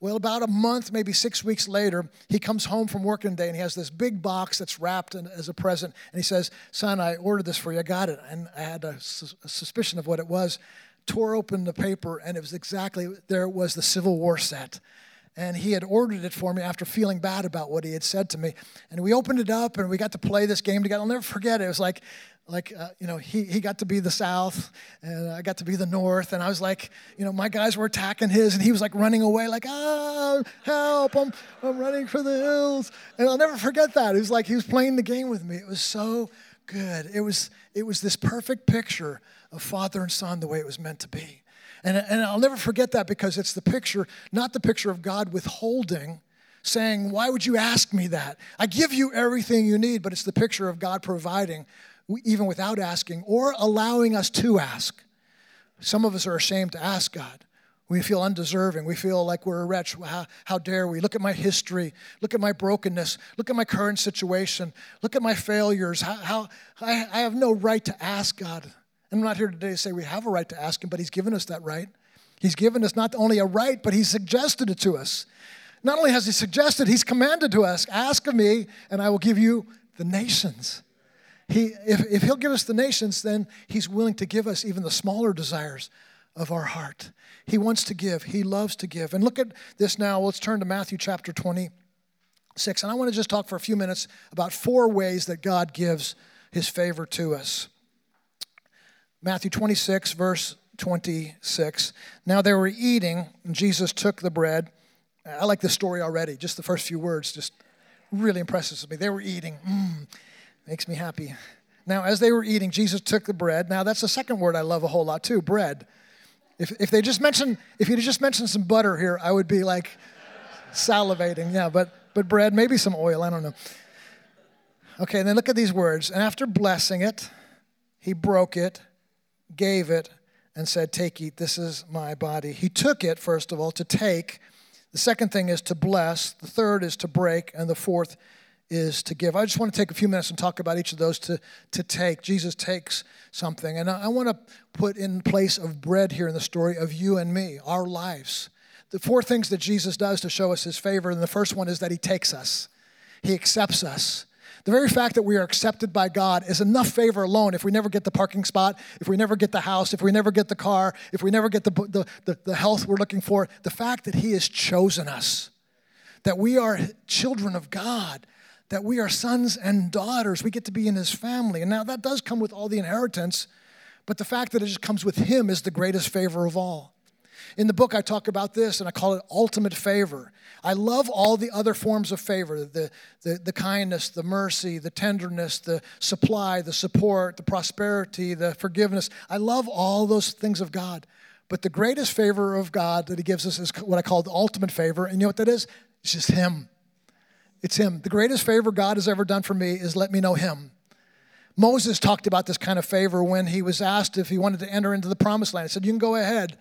Well, 0.00 0.16
about 0.16 0.42
a 0.42 0.46
month, 0.46 0.92
maybe 0.92 1.12
six 1.12 1.44
weeks 1.44 1.68
later, 1.68 2.08
he 2.30 2.38
comes 2.38 2.64
home 2.64 2.86
from 2.86 3.02
work 3.02 3.24
one 3.24 3.34
day 3.34 3.48
and 3.48 3.54
he 3.54 3.60
has 3.60 3.74
this 3.74 3.90
big 3.90 4.22
box 4.22 4.58
that's 4.58 4.80
wrapped 4.80 5.14
in, 5.14 5.26
as 5.26 5.50
a 5.50 5.54
present. 5.54 5.94
And 6.12 6.18
he 6.18 6.22
says, 6.22 6.50
Son, 6.72 7.00
I 7.00 7.16
ordered 7.16 7.44
this 7.44 7.58
for 7.58 7.72
you. 7.72 7.80
I 7.80 7.82
got 7.82 8.08
it. 8.08 8.18
And 8.30 8.48
I 8.56 8.62
had 8.62 8.84
a, 8.84 8.98
su- 8.98 9.36
a 9.44 9.48
suspicion 9.48 9.98
of 9.98 10.06
what 10.06 10.18
it 10.18 10.26
was 10.26 10.58
tore 11.10 11.34
open 11.34 11.64
the 11.64 11.72
paper, 11.72 12.18
and 12.18 12.36
it 12.36 12.40
was 12.40 12.52
exactly 12.52 13.08
there 13.26 13.48
was 13.48 13.74
the 13.74 13.82
Civil 13.82 14.16
War 14.18 14.38
set. 14.38 14.78
And 15.36 15.56
he 15.56 15.72
had 15.72 15.82
ordered 15.82 16.24
it 16.24 16.32
for 16.32 16.54
me 16.54 16.62
after 16.62 16.84
feeling 16.84 17.18
bad 17.18 17.44
about 17.44 17.70
what 17.70 17.84
he 17.84 17.92
had 17.92 18.04
said 18.04 18.30
to 18.30 18.38
me. 18.38 18.54
And 18.90 19.00
we 19.00 19.12
opened 19.12 19.40
it 19.40 19.50
up 19.50 19.78
and 19.78 19.88
we 19.88 19.96
got 19.96 20.12
to 20.12 20.18
play 20.18 20.46
this 20.46 20.60
game 20.60 20.82
together. 20.82 21.00
I'll 21.00 21.08
never 21.08 21.22
forget 21.22 21.60
it. 21.60 21.64
It 21.64 21.68
was 21.68 21.80
like, 21.80 22.02
like 22.46 22.72
uh, 22.76 22.88
you 22.98 23.06
know, 23.06 23.16
he, 23.16 23.44
he 23.44 23.60
got 23.60 23.78
to 23.78 23.86
be 23.86 24.00
the 24.00 24.10
South 24.10 24.70
and 25.02 25.30
I 25.30 25.40
got 25.42 25.56
to 25.58 25.64
be 25.64 25.76
the 25.76 25.86
North. 25.86 26.32
And 26.32 26.42
I 26.42 26.48
was 26.48 26.60
like, 26.60 26.90
you 27.16 27.24
know, 27.24 27.32
my 27.32 27.48
guys 27.48 27.76
were 27.76 27.86
attacking 27.86 28.28
his 28.28 28.54
and 28.54 28.62
he 28.62 28.72
was 28.72 28.80
like 28.80 28.94
running 28.94 29.22
away, 29.22 29.46
like, 29.46 29.64
ah, 29.66 30.42
help, 30.64 31.16
I'm, 31.16 31.32
I'm 31.62 31.78
running 31.78 32.06
for 32.06 32.22
the 32.22 32.36
hills. 32.36 32.92
And 33.18 33.28
I'll 33.28 33.38
never 33.38 33.56
forget 33.56 33.94
that. 33.94 34.16
It 34.16 34.18
was 34.18 34.30
like 34.30 34.46
he 34.46 34.56
was 34.56 34.66
playing 34.66 34.96
the 34.96 35.02
game 35.02 35.28
with 35.28 35.44
me. 35.44 35.56
It 35.56 35.66
was 35.66 35.80
so 35.80 36.28
good. 36.66 37.08
It 37.14 37.20
was, 37.20 37.50
it 37.72 37.84
was 37.84 38.00
this 38.00 38.16
perfect 38.16 38.66
picture 38.66 39.20
of 39.52 39.62
father 39.62 40.02
and 40.02 40.12
son 40.12 40.40
the 40.40 40.48
way 40.48 40.58
it 40.58 40.66
was 40.66 40.78
meant 40.78 41.00
to 41.00 41.08
be. 41.08 41.42
And, 41.82 41.96
and 41.96 42.22
I'll 42.22 42.38
never 42.38 42.56
forget 42.56 42.92
that 42.92 43.06
because 43.06 43.38
it's 43.38 43.52
the 43.52 43.62
picture, 43.62 44.06
not 44.32 44.52
the 44.52 44.60
picture 44.60 44.90
of 44.90 45.02
God 45.02 45.32
withholding, 45.32 46.20
saying, 46.62 47.10
Why 47.10 47.30
would 47.30 47.46
you 47.46 47.56
ask 47.56 47.92
me 47.92 48.06
that? 48.08 48.38
I 48.58 48.66
give 48.66 48.92
you 48.92 49.12
everything 49.12 49.66
you 49.66 49.78
need, 49.78 50.02
but 50.02 50.12
it's 50.12 50.22
the 50.22 50.32
picture 50.32 50.68
of 50.68 50.78
God 50.78 51.02
providing 51.02 51.66
even 52.24 52.46
without 52.46 52.78
asking 52.78 53.22
or 53.26 53.54
allowing 53.58 54.16
us 54.16 54.30
to 54.30 54.58
ask. 54.58 55.02
Some 55.80 56.04
of 56.04 56.14
us 56.14 56.26
are 56.26 56.34
ashamed 56.34 56.72
to 56.72 56.82
ask 56.82 57.12
God. 57.12 57.44
We 57.88 58.02
feel 58.02 58.22
undeserving. 58.22 58.84
We 58.84 58.94
feel 58.94 59.24
like 59.24 59.46
we're 59.46 59.62
a 59.62 59.66
wretch. 59.66 59.94
How, 59.94 60.26
how, 60.44 60.58
dare 60.58 60.86
we? 60.86 61.00
Look 61.00 61.16
at 61.16 61.20
my 61.20 61.32
history. 61.32 61.92
Look 62.20 62.34
at 62.34 62.40
my 62.40 62.52
brokenness. 62.52 63.18
Look 63.36 63.50
at 63.50 63.56
my 63.56 63.64
current 63.64 63.98
situation. 63.98 64.72
Look 65.02 65.16
at 65.16 65.22
my 65.22 65.34
failures. 65.34 66.00
How, 66.00 66.14
how 66.14 66.48
I, 66.80 67.06
I 67.12 67.20
have 67.20 67.34
no 67.34 67.52
right 67.52 67.84
to 67.84 68.04
ask 68.04 68.38
God. 68.38 68.70
And 69.10 69.20
I'm 69.20 69.24
not 69.24 69.36
here 69.36 69.48
today 69.48 69.70
to 69.70 69.76
say 69.76 69.92
we 69.92 70.04
have 70.04 70.26
a 70.26 70.30
right 70.30 70.48
to 70.48 70.60
ask 70.60 70.82
Him, 70.82 70.90
but 70.90 71.00
He's 71.00 71.10
given 71.10 71.34
us 71.34 71.44
that 71.46 71.62
right. 71.62 71.88
He's 72.40 72.54
given 72.54 72.84
us 72.84 72.96
not 72.96 73.14
only 73.14 73.38
a 73.38 73.44
right, 73.44 73.82
but 73.82 73.92
He's 73.92 74.08
suggested 74.08 74.70
it 74.70 74.78
to 74.80 74.96
us. 74.96 75.26
Not 75.82 75.98
only 75.98 76.12
has 76.12 76.26
He 76.26 76.32
suggested, 76.32 76.88
He's 76.88 77.04
commanded 77.04 77.52
to 77.52 77.64
us 77.64 77.86
ask 77.88 78.26
of 78.26 78.34
me, 78.34 78.66
and 78.90 79.02
I 79.02 79.10
will 79.10 79.18
give 79.18 79.38
you 79.38 79.66
the 79.96 80.04
nations. 80.04 80.82
He, 81.48 81.72
if, 81.86 82.00
if 82.10 82.22
He'll 82.22 82.36
give 82.36 82.52
us 82.52 82.62
the 82.62 82.74
nations, 82.74 83.22
then 83.22 83.48
He's 83.66 83.88
willing 83.88 84.14
to 84.14 84.26
give 84.26 84.46
us 84.46 84.64
even 84.64 84.82
the 84.82 84.90
smaller 84.90 85.32
desires 85.32 85.90
of 86.36 86.52
our 86.52 86.62
heart. 86.62 87.10
He 87.46 87.58
wants 87.58 87.82
to 87.84 87.94
give, 87.94 88.22
He 88.22 88.44
loves 88.44 88.76
to 88.76 88.86
give. 88.86 89.12
And 89.12 89.24
look 89.24 89.38
at 89.38 89.48
this 89.76 89.98
now. 89.98 90.20
Let's 90.20 90.38
turn 90.38 90.60
to 90.60 90.66
Matthew 90.66 90.98
chapter 90.98 91.32
26. 91.32 92.82
And 92.84 92.92
I 92.92 92.94
want 92.94 93.10
to 93.10 93.16
just 93.16 93.28
talk 93.28 93.48
for 93.48 93.56
a 93.56 93.60
few 93.60 93.74
minutes 93.74 94.06
about 94.30 94.52
four 94.52 94.88
ways 94.88 95.26
that 95.26 95.42
God 95.42 95.72
gives 95.72 96.14
His 96.52 96.68
favor 96.68 97.06
to 97.06 97.34
us. 97.34 97.68
Matthew 99.22 99.50
26, 99.50 100.12
verse 100.12 100.56
26. 100.78 101.92
Now 102.24 102.40
they 102.40 102.54
were 102.54 102.68
eating, 102.68 103.26
and 103.44 103.54
Jesus 103.54 103.92
took 103.92 104.22
the 104.22 104.30
bread. 104.30 104.70
I 105.26 105.44
like 105.44 105.60
this 105.60 105.74
story 105.74 106.00
already. 106.00 106.36
Just 106.36 106.56
the 106.56 106.62
first 106.62 106.88
few 106.88 106.98
words 106.98 107.32
just 107.32 107.52
really 108.10 108.40
impresses 108.40 108.88
me. 108.88 108.96
They 108.96 109.10
were 109.10 109.20
eating. 109.20 109.58
Mm, 109.68 110.06
makes 110.66 110.88
me 110.88 110.94
happy. 110.94 111.34
Now, 111.86 112.04
as 112.04 112.18
they 112.20 112.32
were 112.32 112.44
eating, 112.44 112.70
Jesus 112.70 113.00
took 113.02 113.26
the 113.26 113.34
bread. 113.34 113.68
Now, 113.68 113.82
that's 113.82 114.00
the 114.00 114.08
second 114.08 114.40
word 114.40 114.56
I 114.56 114.62
love 114.62 114.82
a 114.82 114.88
whole 114.88 115.04
lot 115.04 115.22
too 115.22 115.42
bread. 115.42 115.86
If, 116.58 116.72
if 116.80 116.90
they 116.90 117.02
just 117.02 117.20
mentioned, 117.20 117.58
if 117.78 117.88
you 117.88 117.96
just 117.98 118.20
mentioned 118.20 118.48
some 118.48 118.62
butter 118.62 118.96
here, 118.96 119.18
I 119.22 119.32
would 119.32 119.48
be 119.48 119.64
like 119.64 119.90
salivating. 120.72 121.52
Yeah, 121.52 121.68
but, 121.68 122.14
but 122.14 122.26
bread, 122.26 122.54
maybe 122.54 122.78
some 122.78 122.94
oil, 122.96 123.22
I 123.22 123.28
don't 123.28 123.42
know. 123.42 123.54
Okay, 124.98 125.20
and 125.20 125.28
then 125.28 125.36
look 125.36 125.48
at 125.48 125.56
these 125.56 125.72
words. 125.72 126.10
And 126.10 126.22
after 126.22 126.46
blessing 126.46 127.02
it, 127.02 127.28
he 127.98 128.12
broke 128.14 128.56
it 128.56 128.80
gave 129.56 129.90
it, 129.90 130.10
and 130.56 130.68
said, 130.68 130.92
Take, 130.92 131.20
eat, 131.20 131.36
this 131.36 131.58
is 131.58 131.84
my 131.90 132.14
body. 132.14 132.52
He 132.52 132.68
took 132.68 133.04
it, 133.04 133.18
first 133.18 133.52
of 133.52 133.60
all, 133.60 133.70
to 133.72 133.84
take. 133.84 134.40
The 134.92 134.98
second 134.98 135.30
thing 135.30 135.48
is 135.48 135.62
to 135.62 135.74
bless. 135.74 136.32
The 136.32 136.48
third 136.48 136.82
is 136.82 136.96
to 136.98 137.08
break. 137.08 137.52
And 137.54 137.70
the 137.70 137.74
fourth 137.74 138.16
is 138.68 139.02
to 139.04 139.14
give. 139.14 139.36
I 139.36 139.44
just 139.44 139.58
want 139.58 139.72
to 139.72 139.80
take 139.80 139.90
a 139.90 139.94
few 139.94 140.08
minutes 140.08 140.30
and 140.30 140.38
talk 140.38 140.60
about 140.60 140.78
each 140.78 140.92
of 140.92 140.98
those 140.98 141.18
to, 141.20 141.40
to 141.72 141.82
take. 141.82 142.22
Jesus 142.22 142.54
takes 142.54 143.04
something. 143.30 143.78
And 143.78 143.88
I, 143.88 144.02
I 144.02 144.08
want 144.08 144.28
to 144.28 144.38
put 144.72 144.96
in 144.96 145.22
place 145.22 145.58
of 145.58 145.80
bread 145.80 146.12
here 146.12 146.28
in 146.28 146.34
the 146.34 146.40
story 146.40 146.76
of 146.76 146.92
you 146.92 147.18
and 147.18 147.32
me, 147.32 147.58
our 147.64 147.86
lives. 147.86 148.50
The 148.90 148.98
four 148.98 149.22
things 149.22 149.48
that 149.50 149.60
Jesus 149.60 149.96
does 149.96 150.20
to 150.22 150.30
show 150.30 150.52
us 150.52 150.64
his 150.64 150.78
favor. 150.78 151.10
And 151.10 151.22
the 151.22 151.28
first 151.28 151.54
one 151.54 151.68
is 151.68 151.78
that 151.78 151.90
he 151.90 151.98
takes 151.98 152.34
us, 152.34 152.68
he 153.22 153.34
accepts 153.34 153.84
us. 153.84 154.26
The 154.64 154.70
very 154.70 154.88
fact 154.88 155.14
that 155.14 155.22
we 155.22 155.36
are 155.36 155.42
accepted 155.42 155.92
by 155.92 156.08
God 156.08 156.44
is 156.46 156.60
enough 156.60 156.88
favor 156.88 157.22
alone 157.22 157.54
if 157.54 157.64
we 157.64 157.70
never 157.70 157.88
get 157.88 158.04
the 158.04 158.10
parking 158.10 158.44
spot, 158.44 158.78
if 159.00 159.08
we 159.08 159.16
never 159.16 159.36
get 159.36 159.52
the 159.52 159.60
house, 159.60 159.94
if 159.94 160.02
we 160.02 160.12
never 160.12 160.30
get 160.30 160.48
the 160.48 160.54
car, 160.54 160.94
if 161.12 161.22
we 161.22 161.30
never 161.30 161.48
get 161.48 161.64
the, 161.64 161.70
the, 161.70 162.06
the, 162.26 162.38
the 162.44 162.54
health 162.54 162.86
we're 162.86 162.96
looking 162.96 163.20
for. 163.20 163.48
The 163.62 163.70
fact 163.70 164.04
that 164.04 164.16
He 164.16 164.32
has 164.32 164.48
chosen 164.48 165.08
us, 165.08 165.50
that 166.24 166.36
we 166.36 166.58
are 166.58 166.78
children 167.06 167.56
of 167.56 167.70
God, 167.70 168.26
that 168.68 168.84
we 168.84 169.00
are 169.00 169.08
sons 169.08 169.56
and 169.56 169.90
daughters, 169.90 170.42
we 170.42 170.50
get 170.50 170.64
to 170.66 170.72
be 170.72 170.86
in 170.86 170.94
His 170.94 171.10
family. 171.10 171.62
And 171.62 171.70
now 171.70 171.84
that 171.84 172.02
does 172.02 172.20
come 172.20 172.38
with 172.38 172.52
all 172.52 172.68
the 172.68 172.78
inheritance, 172.78 173.46
but 174.06 174.18
the 174.18 174.24
fact 174.24 174.52
that 174.52 174.62
it 174.62 174.66
just 174.66 174.82
comes 174.82 175.04
with 175.04 175.16
Him 175.16 175.48
is 175.48 175.62
the 175.62 175.70
greatest 175.70 176.10
favor 176.10 176.46
of 176.46 176.56
all. 176.56 176.94
In 177.56 177.66
the 177.66 177.72
book, 177.72 177.94
I 177.94 178.00
talk 178.00 178.28
about 178.28 178.54
this 178.54 178.80
and 178.80 178.88
I 178.88 178.90
call 178.90 179.14
it 179.14 179.22
ultimate 179.30 179.74
favor. 179.74 180.32
I 180.62 180.74
love 180.74 181.08
all 181.08 181.36
the 181.36 181.50
other 181.50 181.74
forms 181.74 182.12
of 182.12 182.20
favor 182.20 182.64
the, 182.64 182.90
the, 183.22 183.40
the, 183.42 183.52
kindness, 183.52 184.10
the 184.10 184.22
mercy, 184.22 184.78
the 184.78 184.90
tenderness, 184.90 185.58
the 185.58 185.80
supply, 185.98 186.62
the 186.62 186.72
support, 186.72 187.36
the 187.36 187.42
prosperity, 187.42 188.34
the 188.34 188.54
forgiveness. 188.54 189.10
I 189.28 189.38
love 189.38 189.68
all 189.68 190.06
those 190.06 190.32
things 190.32 190.60
of 190.60 190.72
God. 190.72 191.06
But 191.48 191.62
the 191.62 191.70
greatest 191.70 192.12
favor 192.12 192.56
of 192.56 192.70
God 192.72 193.06
that 193.06 193.18
He 193.18 193.24
gives 193.24 193.46
us 193.46 193.58
is 193.58 193.70
what 193.82 193.98
I 193.98 194.02
call 194.02 194.22
the 194.22 194.30
ultimate 194.30 194.70
favor. 194.70 195.06
And 195.06 195.14
you 195.14 195.20
know 195.20 195.28
what 195.28 195.36
that 195.38 195.48
is? 195.48 195.66
It's 196.02 196.12
just 196.12 196.28
Him. 196.28 196.68
It's 197.62 197.76
Him. 197.76 198.00
The 198.02 198.08
greatest 198.08 198.44
favor 198.46 198.70
God 198.70 198.96
has 198.96 199.08
ever 199.08 199.24
done 199.24 199.42
for 199.42 199.54
me 199.54 199.72
is 199.72 199.96
let 199.96 200.12
me 200.12 200.20
know 200.20 200.34
Him. 200.34 200.70
Moses 201.56 201.98
talked 201.98 202.26
about 202.26 202.46
this 202.46 202.56
kind 202.56 202.78
of 202.78 202.86
favor 202.86 203.22
when 203.22 203.46
he 203.46 203.60
was 203.60 203.82
asked 203.82 204.16
if 204.16 204.30
he 204.30 204.38
wanted 204.38 204.60
to 204.60 204.72
enter 204.72 204.94
into 204.94 205.08
the 205.08 205.16
promised 205.16 205.52
land. 205.52 205.68
He 205.68 205.72
said, 205.72 205.84
You 205.84 205.92
can 205.92 205.98
go 205.98 206.14
ahead. 206.14 206.56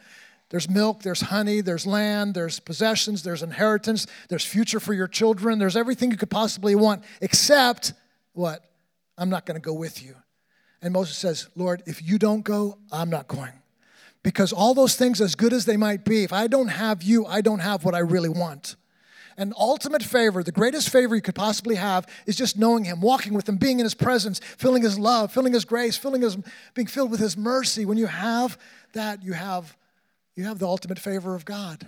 There's 0.49 0.69
milk, 0.69 1.03
there's 1.03 1.21
honey, 1.21 1.61
there's 1.61 1.85
land, 1.85 2.33
there's 2.33 2.59
possessions, 2.59 3.21
there's 3.21 3.43
inheritance, 3.43 4.07
there's 4.29 4.43
future 4.43 4.79
for 4.79 4.93
your 4.93 5.07
children, 5.07 5.59
there's 5.59 5.77
everything 5.77 6.09
you 6.09 6.17
could 6.17 6.31
possibly 6.31 6.73
want, 6.73 7.03
except 7.21 7.93
what? 8.33 8.65
I'm 9.17 9.29
not 9.29 9.45
going 9.45 9.59
to 9.59 9.65
go 9.65 9.73
with 9.73 10.03
you. 10.03 10.15
And 10.81 10.93
Moses 10.93 11.17
says, 11.17 11.49
Lord, 11.55 11.83
if 11.85 12.01
you 12.01 12.17
don't 12.17 12.41
go, 12.41 12.79
I'm 12.91 13.09
not 13.09 13.27
going. 13.27 13.51
Because 14.23 14.51
all 14.51 14.73
those 14.73 14.95
things, 14.95 15.21
as 15.21 15.35
good 15.35 15.53
as 15.53 15.65
they 15.65 15.77
might 15.77 16.03
be, 16.03 16.23
if 16.23 16.33
I 16.33 16.47
don't 16.47 16.69
have 16.69 17.03
you, 17.03 17.25
I 17.25 17.41
don't 17.41 17.59
have 17.59 17.85
what 17.85 17.95
I 17.95 17.99
really 17.99 18.29
want. 18.29 18.75
And 19.37 19.53
ultimate 19.57 20.03
favor, 20.03 20.43
the 20.43 20.51
greatest 20.51 20.89
favor 20.89 21.15
you 21.15 21.21
could 21.21 21.35
possibly 21.35 21.75
have, 21.75 22.05
is 22.25 22.35
just 22.35 22.57
knowing 22.57 22.83
Him, 22.83 22.99
walking 22.99 23.33
with 23.33 23.47
Him, 23.47 23.55
being 23.55 23.79
in 23.79 23.85
His 23.85 23.93
presence, 23.93 24.39
feeling 24.57 24.83
His 24.83 24.99
love, 24.99 25.31
feeling 25.31 25.53
His 25.53 25.63
grace, 25.63 25.95
feeling 25.95 26.21
His, 26.21 26.37
being 26.73 26.87
filled 26.87 27.11
with 27.11 27.21
His 27.21 27.37
mercy. 27.37 27.85
When 27.85 27.97
you 27.97 28.07
have 28.07 28.57
that, 28.93 29.23
you 29.23 29.33
have 29.33 29.77
you 30.39 30.45
have 30.45 30.57
the 30.57 30.67
ultimate 30.67 30.97
favor 30.97 31.35
of 31.35 31.43
God. 31.43 31.85